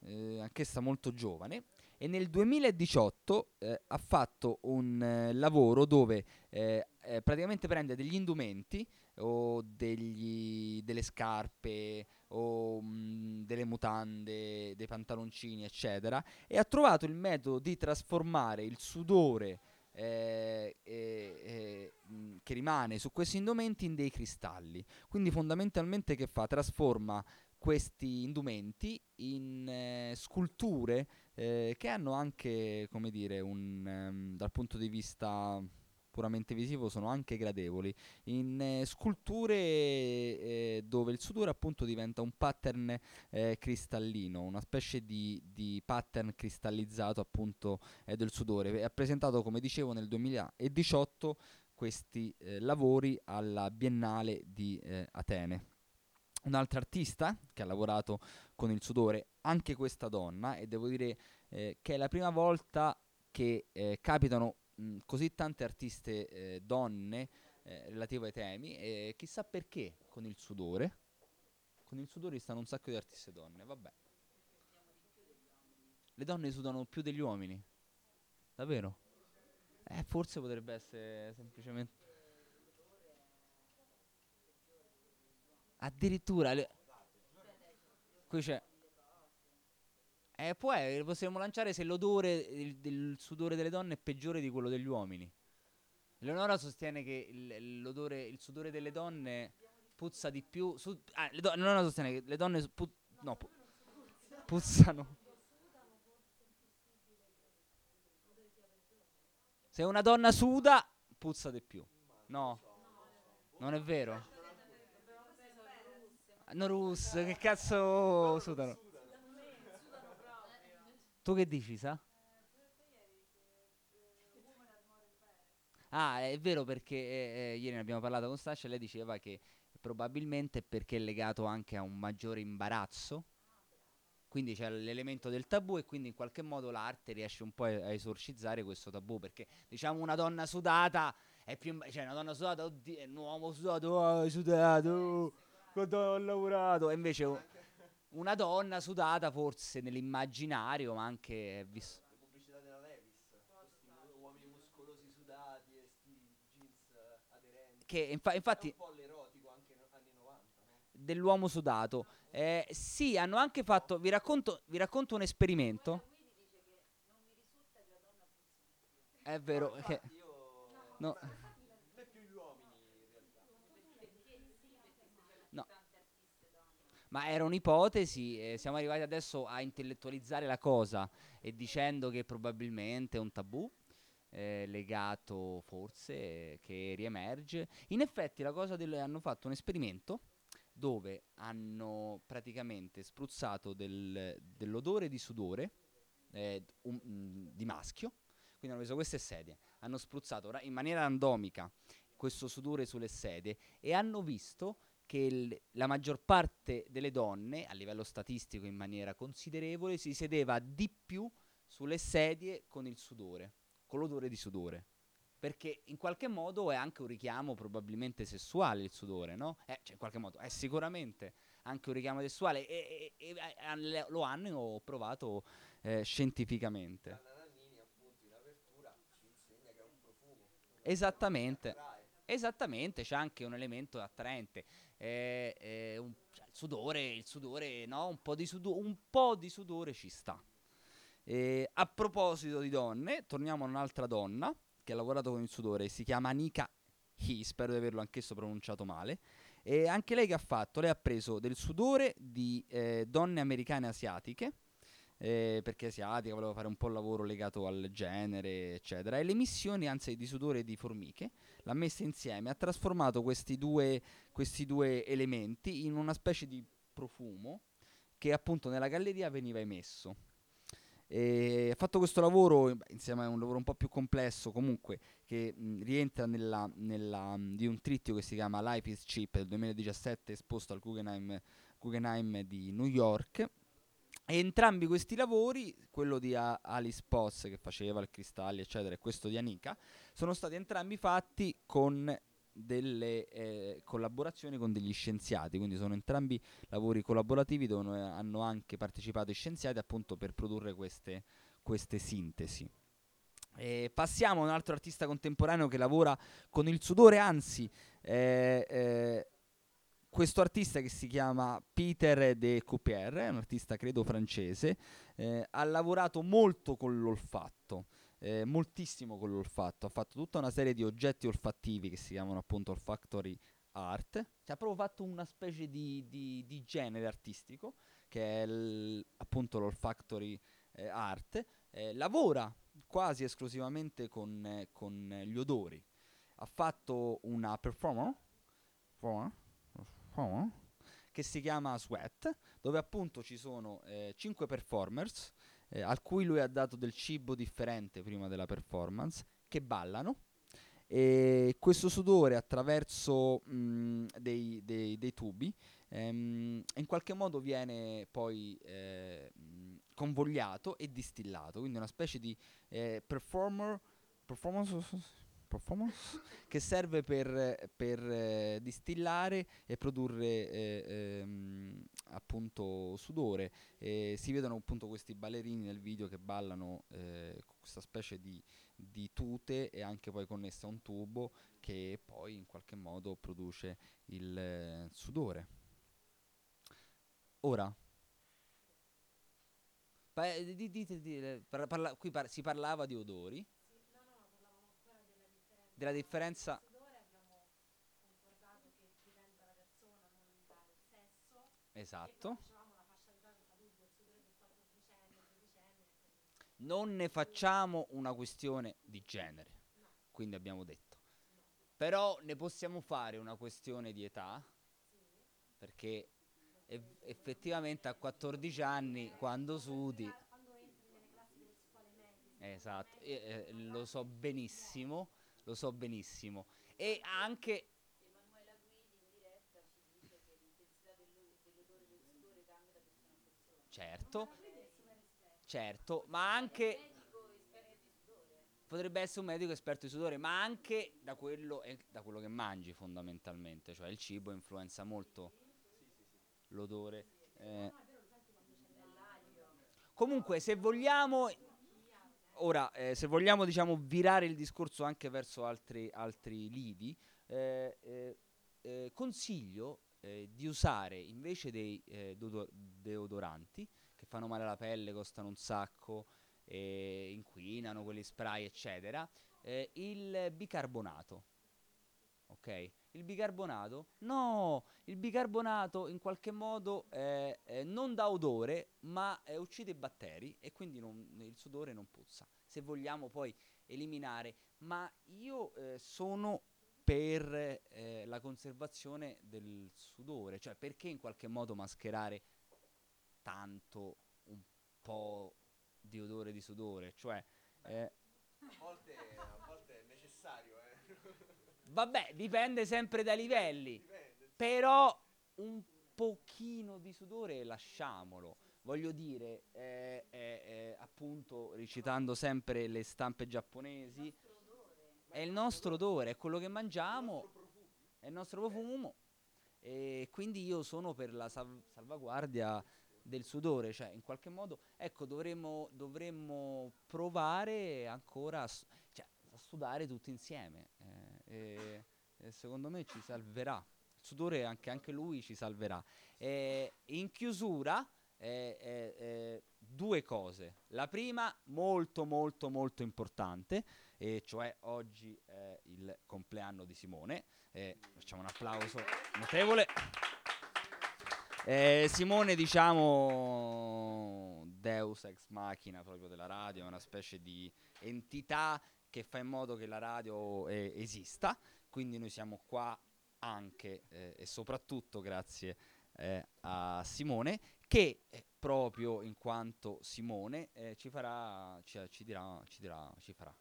[0.00, 1.64] eh, anch'essa molto giovane,
[1.96, 8.14] e nel 2018 eh, ha fatto un eh, lavoro dove eh, eh, praticamente prende degli
[8.14, 8.86] indumenti
[9.18, 17.14] o degli- delle scarpe o mh, delle mutande, dei pantaloncini, eccetera, e ha trovato il
[17.14, 19.60] metodo di trasformare il sudore
[19.94, 24.84] eh, eh, mh, che rimane su questi indumenti in dei cristalli.
[25.08, 26.46] Quindi fondamentalmente che fa?
[26.46, 27.24] Trasforma
[27.56, 34.76] questi indumenti in eh, sculture eh, che hanno anche, come dire, un, ehm, dal punto
[34.76, 35.62] di vista
[36.14, 37.92] puramente visivo sono anche gradevoli
[38.24, 42.96] in eh, sculture eh, dove il sudore appunto diventa un pattern
[43.30, 48.84] eh, cristallino, una specie di, di pattern cristallizzato appunto eh, del sudore.
[48.84, 51.36] Ha presentato, come dicevo, nel 2018
[51.74, 55.72] questi eh, lavori alla Biennale di eh, Atene.
[56.44, 58.20] Un'altra artista che ha lavorato
[58.54, 61.16] con il sudore, anche questa donna, e devo dire
[61.54, 62.98] che è la prima volta
[63.30, 63.68] che
[64.00, 64.56] capitano
[65.04, 67.28] così tante artiste eh, donne
[67.62, 70.98] eh, relative ai temi, e chissà perché con il sudore.
[71.84, 73.92] Con il sudore stanno un sacco di artiste donne, vabbè.
[76.14, 77.62] Le donne sudano più degli uomini,
[78.54, 78.96] davvero?
[79.84, 81.92] Eh, forse potrebbe essere semplicemente...
[85.76, 86.54] Addirittura...
[86.54, 86.70] le-
[88.26, 88.62] Qui c'è...
[90.36, 90.72] Eh, può
[91.04, 95.30] possiamo lanciare se l'odore il- del sudore delle donne è peggiore di quello degli uomini.
[96.18, 99.52] Leonora sostiene che il, il sudore delle donne
[99.94, 100.76] puzza di più.
[100.76, 102.90] su- ah, do- Leonora sostiene che le donne pu-
[103.20, 103.48] no, pu-
[104.44, 105.16] puzzano.
[109.68, 110.86] Se una donna suda,
[111.18, 111.84] puzza di più.
[112.26, 112.60] No,
[113.58, 114.32] non è vero.
[116.52, 118.83] No, russe, che cazzo sudano?
[121.24, 121.98] Tu che dici, sa?
[125.88, 129.16] Ah, è vero perché eh, eh, ieri ne abbiamo parlato con Sasha e lei diceva
[129.16, 129.40] che
[129.80, 133.24] probabilmente è perché è legato anche a un maggiore imbarazzo.
[134.28, 137.92] Quindi c'è l'elemento del tabù e quindi in qualche modo l'arte riesce un po' a
[137.92, 142.64] esorcizzare questo tabù perché diciamo una donna sudata è più imba- cioè una donna sudata,
[142.64, 145.32] oddio, è un uomo sudato, oh, hai sudato, oh,
[145.72, 147.24] quanto ho lavorato e invece
[148.14, 153.86] una donna sudata forse nell'immaginario ma anche è vis- Le pubblicità della Levis, questi
[154.20, 156.96] uomini muscolosi sudati e sti jeans
[157.30, 157.84] aderenti.
[157.86, 160.78] che infa- infatti un po' l'erotico anche no- anni 90, no?
[160.92, 162.06] dell'uomo sudato.
[162.30, 163.98] Eh, sì, hanno anche fatto.
[163.98, 166.02] Vi racconto, vi racconto un esperimento.
[169.22, 169.70] È vero.
[169.84, 170.00] Che,
[170.98, 171.16] no.
[171.20, 171.42] No.
[177.14, 181.08] Ma era un'ipotesi, eh, siamo arrivati adesso a intellettualizzare la cosa
[181.40, 183.70] e dicendo che probabilmente è un tabù
[184.30, 187.68] eh, legato forse eh, che riemerge.
[187.90, 190.22] In effetti la cosa del, hanno fatto un esperimento
[190.72, 195.70] dove hanno praticamente spruzzato del- dell'odore di sudore
[196.32, 198.10] eh, mm, di maschio,
[198.58, 201.70] quindi hanno preso queste sedie, hanno spruzzato ra- in maniera randomica
[202.16, 204.78] questo sudore sulle sedie e hanno visto
[205.14, 210.58] che il- la maggior parte delle donne, a livello statistico in maniera considerevole, si sedeva
[210.58, 211.30] di più
[211.68, 213.52] sulle sedie con il sudore,
[213.86, 214.86] con l'odore di sudore.
[215.38, 219.56] Perché in qualche modo è anche un richiamo probabilmente sessuale il sudore, no?
[219.66, 224.06] Eh, cioè, in qualche modo è sicuramente anche un richiamo sessuale e, e- e- e-
[224.08, 225.44] lo hanno provato
[225.82, 227.12] eh, scientificamente.
[227.12, 227.32] Appunto
[230.26, 230.38] un.
[230.82, 231.76] Esattamente.
[232.26, 234.64] Esattamente, c'è anche un elemento attraente.
[234.96, 238.08] Eh, eh, un- cioè, il sudore, il sudore, no?
[238.08, 240.42] Un po' di, sudo- un po' di sudore ci sta.
[241.24, 245.88] Eh, a proposito di donne, torniamo a un'altra donna che ha lavorato con il sudore,
[245.88, 246.68] si chiama Anika
[247.16, 249.20] He, spero di averlo anch'esso pronunciato male.
[249.62, 250.80] E anche lei che ha fatto?
[250.80, 254.52] Lei ha preso del sudore di eh, donne americane asiatiche,
[255.18, 259.18] eh, perché asiatica, voleva fare un po' il lavoro legato al genere, eccetera.
[259.18, 261.30] E le emissioni, anzi, di sudore di formiche,
[261.62, 267.62] l'ha messa insieme, ha trasformato questi due, questi due elementi in una specie di profumo
[268.18, 270.16] che appunto nella galleria veniva emesso.
[271.06, 275.52] E ha fatto questo lavoro insieme a un lavoro un po' più complesso comunque che
[275.54, 279.46] mh, rientra nella, nella, mh, di un trittico che si chiama Life is Cheap del
[279.48, 281.38] 2017 esposto al Guggenheim,
[281.78, 283.46] Guggenheim di New York
[284.26, 289.28] e entrambi questi lavori, quello di Alice Potts che faceva il cristalli eccetera e questo
[289.28, 289.76] di Anika,
[290.12, 292.16] sono stati entrambi fatti con
[292.56, 299.30] delle eh, collaborazioni con degli scienziati, quindi sono entrambi lavori collaborativi dove hanno anche partecipato
[299.30, 301.24] i scienziati appunto per produrre queste,
[301.62, 302.70] queste sintesi.
[303.56, 306.16] E passiamo a un altro artista contemporaneo che lavora
[306.48, 307.70] con il sudore, anzi,
[308.00, 309.28] eh, eh,
[310.14, 314.76] questo artista che si chiama Peter de Couper, è un artista credo francese,
[315.16, 317.86] eh, ha lavorato molto con l'olfatto,
[318.18, 322.38] eh, moltissimo con l'olfatto, ha fatto tutta una serie di oggetti olfattivi che si chiamano
[322.38, 323.36] appunto olfactory
[323.72, 327.74] art, cioè ha proprio fatto una specie di, di- di genere artistico
[328.06, 330.38] che è l- appunto l'olfactory
[330.74, 332.54] eh, art, eh, lavora
[332.86, 335.84] quasi esclusivamente con, eh, con gli odori.
[336.36, 338.20] Ha fatto una performance,
[341.10, 343.82] che si chiama Sweat, dove appunto ci sono
[344.16, 345.32] 5 performers
[345.68, 350.16] eh, a cui lui ha dato del cibo differente prima della performance, che ballano.
[350.86, 355.52] E questo sudore attraverso mh, dei, dei- dei tubi
[355.88, 359.32] ehm, in qualche modo viene poi eh,
[359.94, 362.36] convogliato e distillato, quindi una specie di
[362.68, 363.80] eh, performer,
[364.24, 364.84] performance,
[365.54, 373.52] performance che serve per, per, eh, distillare e produrre eh, ehm, appunto sudore.
[373.78, 378.42] E si vedono appunto questi ballerini nel video che ballano eh, questa specie di,
[378.74, 383.78] di tute e anche poi connessa a un tubo che poi in qualche modo produce
[384.06, 385.48] il eh, sudore.
[387.40, 387.72] Ora,
[390.12, 393.46] pa- di- dite, parla- parla- qui par- si parlava di odori,
[395.74, 396.60] della differenza...
[401.72, 402.38] Esatto.
[406.56, 409.50] Non ne facciamo una questione di genere,
[410.12, 410.96] quindi abbiamo detto.
[411.76, 414.42] Però ne possiamo fare una questione di età,
[415.58, 416.08] perché
[416.66, 420.10] eff- effettivamente a 14 anni, quando sudi...
[422.38, 425.08] Esatto, e, eh, lo so benissimo,
[425.44, 426.46] lo so benissimo.
[426.76, 427.68] E anche...
[433.68, 434.28] Certo,
[435.46, 436.90] certo, ma anche...
[438.66, 442.26] Potrebbe essere un medico esperto di sudore, ma anche da quello, eh, da quello che
[442.26, 445.32] mangi fondamentalmente, cioè il cibo influenza molto
[446.48, 447.06] l'odore.
[447.38, 447.72] eh.
[449.92, 451.30] Comunque, se vogliamo,
[452.36, 456.96] ora, eh, se vogliamo, diciamo, virare il discorso anche verso altri, altri lidi,
[457.26, 458.18] eh, eh,
[458.60, 465.28] eh, consiglio eh, di usare invece dei eh, deodoranti che fanno male alla pelle, costano
[465.28, 466.06] un sacco,
[466.46, 469.08] inquinano, quelli spray, eccetera,
[469.72, 471.24] il bicarbonato.
[472.26, 472.70] Ok?
[472.94, 473.88] Il bicarbonato?
[473.98, 479.74] No, il bicarbonato in qualche modo eh, eh, non dà odore, ma eh, uccide i
[479.74, 482.24] batteri e quindi non- il sudore non puzza.
[482.44, 483.34] Se vogliamo poi
[483.66, 486.42] eliminare, ma io eh, sono
[486.84, 492.22] per eh, la conservazione del sudore, cioè perché in qualche modo mascherare
[493.22, 494.40] tanto un
[494.82, 495.34] po'
[495.80, 497.22] di odore di sudore, cioè
[497.62, 497.92] eh,
[498.38, 501.32] A volte, a volte è necessario, eh.
[501.66, 503.84] Vabbè, dipende sempre dai livelli.
[504.36, 504.96] Però
[505.36, 505.62] un
[505.94, 508.36] pochino di sudore lasciamolo.
[508.62, 514.12] Voglio dire, eh, eh, eh, appunto, recitando sempre le stampe giapponesi,
[515.08, 517.30] è il nostro odore, è quello che mangiamo,
[517.98, 518.94] è il nostro profumo.
[519.60, 522.62] E quindi io sono per la sal- salvaguardia
[523.02, 529.86] del sudore, cioè in qualche modo, ecco, dovremmo, dovremmo provare ancora a, cioè, a sudare
[529.86, 530.70] tutti insieme.
[531.34, 531.84] E,
[532.16, 533.56] e secondo me ci salverà.
[533.56, 535.82] Il sudore anche, anche lui ci salverà.
[536.16, 537.86] E in chiusura,
[538.18, 540.58] eh, eh, eh, due cose.
[540.68, 543.64] La prima, molto molto molto importante,
[543.96, 547.24] e cioè oggi è il compleanno di Simone.
[547.50, 548.78] Eh, facciamo un applauso
[549.18, 549.66] notevole.
[551.46, 558.60] Eh, Simone, diciamo, Deus ex machina proprio della radio, è una specie di entità
[558.94, 561.36] che fa in modo che la radio eh, esista,
[561.68, 562.78] quindi noi siamo qua
[563.18, 565.56] anche eh, e soprattutto grazie
[565.96, 572.40] eh, a Simone che eh, proprio in quanto Simone eh, ci farà, ci, ci dirà,
[572.46, 573.34] ci dirà, ci farà.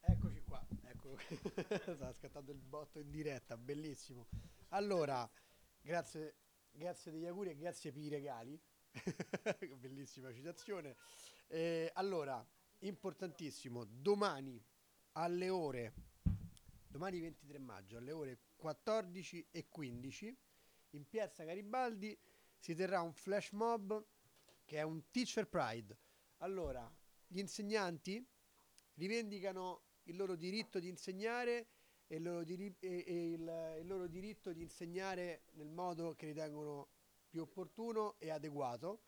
[0.00, 1.18] Eccoci qua, ecco,
[1.92, 4.26] sta scattando il botto in diretta, bellissimo.
[4.68, 5.30] Allora,
[5.82, 6.36] grazie,
[6.70, 8.58] grazie degli auguri e grazie per i regali,
[9.78, 10.96] bellissima citazione.
[11.48, 12.44] Eh, allora,
[12.80, 14.62] importantissimo, domani
[15.12, 15.94] alle ore,
[16.86, 20.36] domani 23 maggio, alle ore 14 e 15,
[20.90, 22.16] in piazza Garibaldi
[22.58, 24.04] si terrà un flash mob
[24.64, 25.98] che è un teacher pride.
[26.38, 26.90] Allora,
[27.26, 28.24] gli insegnanti
[28.94, 31.68] rivendicano il loro diritto di insegnare
[32.06, 36.90] e il loro, diri- e- il- il loro diritto di insegnare nel modo che ritengono
[37.32, 39.00] più opportuno e adeguato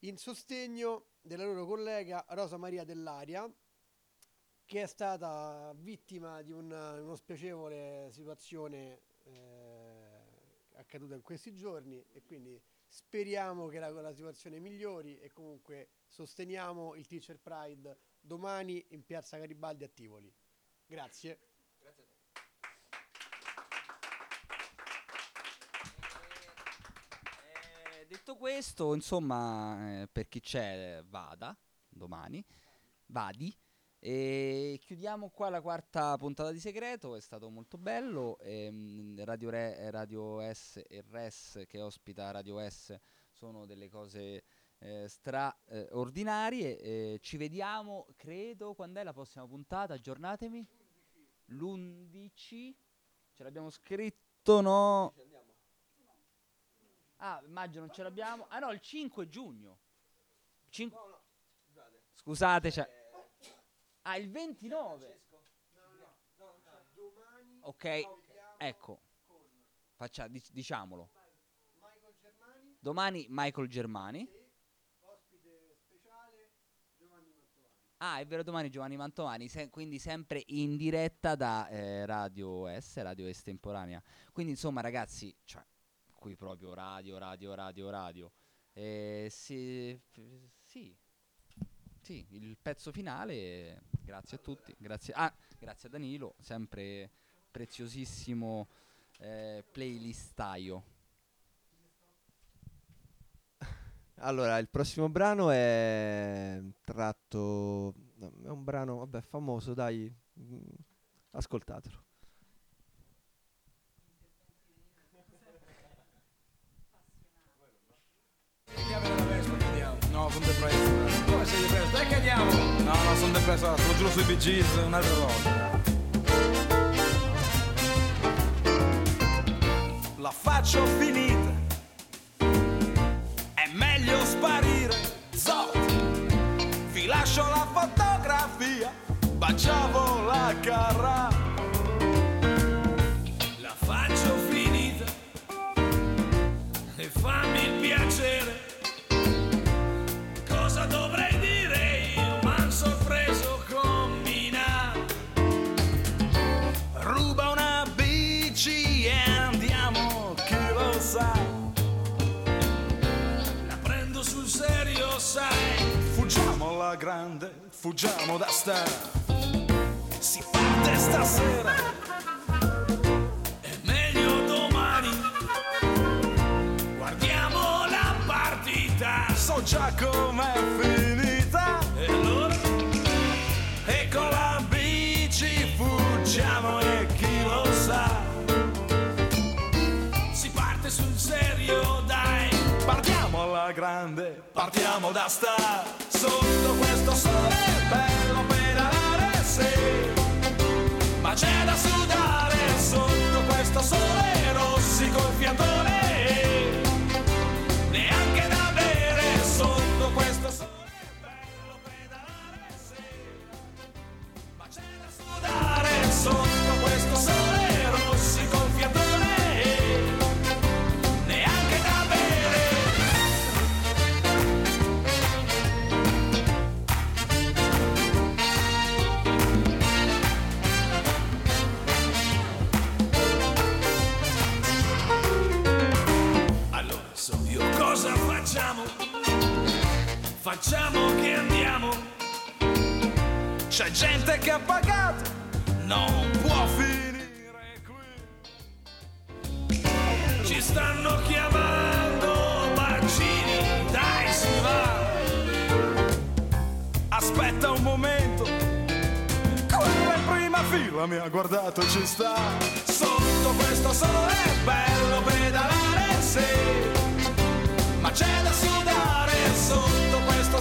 [0.00, 3.50] in sostegno della loro collega Rosa Maria Dell'Aria
[4.66, 10.02] che è stata vittima di una, uno spiacevole situazione eh,
[10.74, 16.94] accaduta in questi giorni e quindi speriamo che la, la situazione migliori e comunque sosteniamo
[16.96, 20.30] il Teacher Pride domani in piazza Garibaldi a Tivoli.
[20.84, 21.38] Grazie.
[28.00, 31.56] Eh, detto questo, insomma, eh, per chi c'è, eh, vada
[31.88, 32.44] domani,
[33.06, 33.54] vadi.
[33.98, 38.38] E chiudiamo qua la quarta puntata di Segreto, è stato molto bello.
[38.40, 42.96] ehm, Radio, Re- Radio S e Res che ospita Radio S
[43.30, 44.42] sono delle cose
[44.78, 46.80] eh, straordinarie.
[46.80, 49.94] eh, ci vediamo, credo, quando è la prossima puntata?
[49.94, 50.66] Aggiornatemi.
[51.46, 52.74] L'11.
[53.34, 55.12] Ce l'abbiamo scritto, no?
[57.24, 58.46] Ah, maggio non ce l'abbiamo.
[58.48, 59.78] Ah no, il 5 giugno.
[60.70, 60.92] Cin-
[62.14, 62.88] Scusate, c'è...
[64.02, 65.20] Ah, il 29.
[67.60, 67.84] Ok,
[68.58, 69.00] ecco.
[69.94, 71.10] Faccia, dic- diciamolo.
[72.80, 74.28] Domani Michael Germani.
[77.98, 83.00] Ah, è vero, domani Giovanni Mantovani, se- quindi sempre in diretta da eh, Radio S,
[83.00, 84.02] Radio Estemporanea.
[84.32, 85.64] Quindi insomma ragazzi, cioè,
[86.22, 88.32] qui proprio radio, radio, radio, radio.
[88.72, 90.00] Eh, sì,
[90.62, 90.96] sì,
[92.00, 97.10] sì, il pezzo finale, grazie a tutti, grazie, ah, grazie a Danilo, sempre
[97.50, 98.68] preziosissimo
[99.18, 100.84] eh, playlistaio.
[104.20, 107.92] Allora, il prossimo brano è tratto.
[108.44, 110.14] È un brano, vabbè, famoso, dai.
[110.38, 110.60] mm,
[111.32, 112.04] Ascoltatelo.
[120.12, 120.78] No, sono depresso.
[121.24, 121.90] Come sei depresso?
[121.90, 122.52] Dai che andiamo!
[122.52, 125.80] No, no, sono depresso, lo giuro sui Bee Gees, un'altra volta.
[130.18, 131.50] La faccio finita.
[133.54, 134.94] È meglio sparire.
[135.30, 135.78] Zot.
[136.92, 138.92] Vi lascio la fotografia.
[139.38, 141.31] Baciavo la carra.
[166.96, 168.82] Grande, fuggiamo da sta.
[170.18, 171.74] Si parte stasera.
[173.60, 175.10] È meglio domani.
[176.96, 181.78] Guardiamo la partita, so già com'è finita.
[181.96, 182.54] E allora?
[183.86, 188.08] E con la bici fuggiamo e chi lo sa.
[190.32, 192.50] Si parte sul serio, dai.
[192.84, 196.00] Partiamo alla grande, partiamo da sta.
[196.08, 196.81] Sotto
[201.34, 206.01] c'è da sudare sotto questo sole rossico il fiatone.
[238.52, 238.82] Facciamo?
[240.40, 241.90] Facciamo che andiamo.
[243.68, 245.30] C'è gente che ha pagato,
[245.84, 249.82] non può finire qui.
[250.44, 255.00] Ci stanno chiamando bacini, dai si va.
[257.08, 258.44] Aspetta un momento,
[259.66, 262.34] quello in prima fila mi ha guardato, ci sta.
[262.84, 267.01] Sotto questo sole bello pedalare, sì.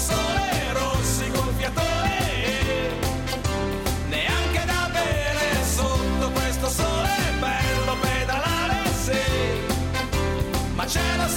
[0.01, 1.49] sole, rossi col.
[4.09, 7.09] Neanche da bere sotto questo sole,
[7.39, 9.19] bello pedalare, sì.
[10.73, 11.27] Ma c'è la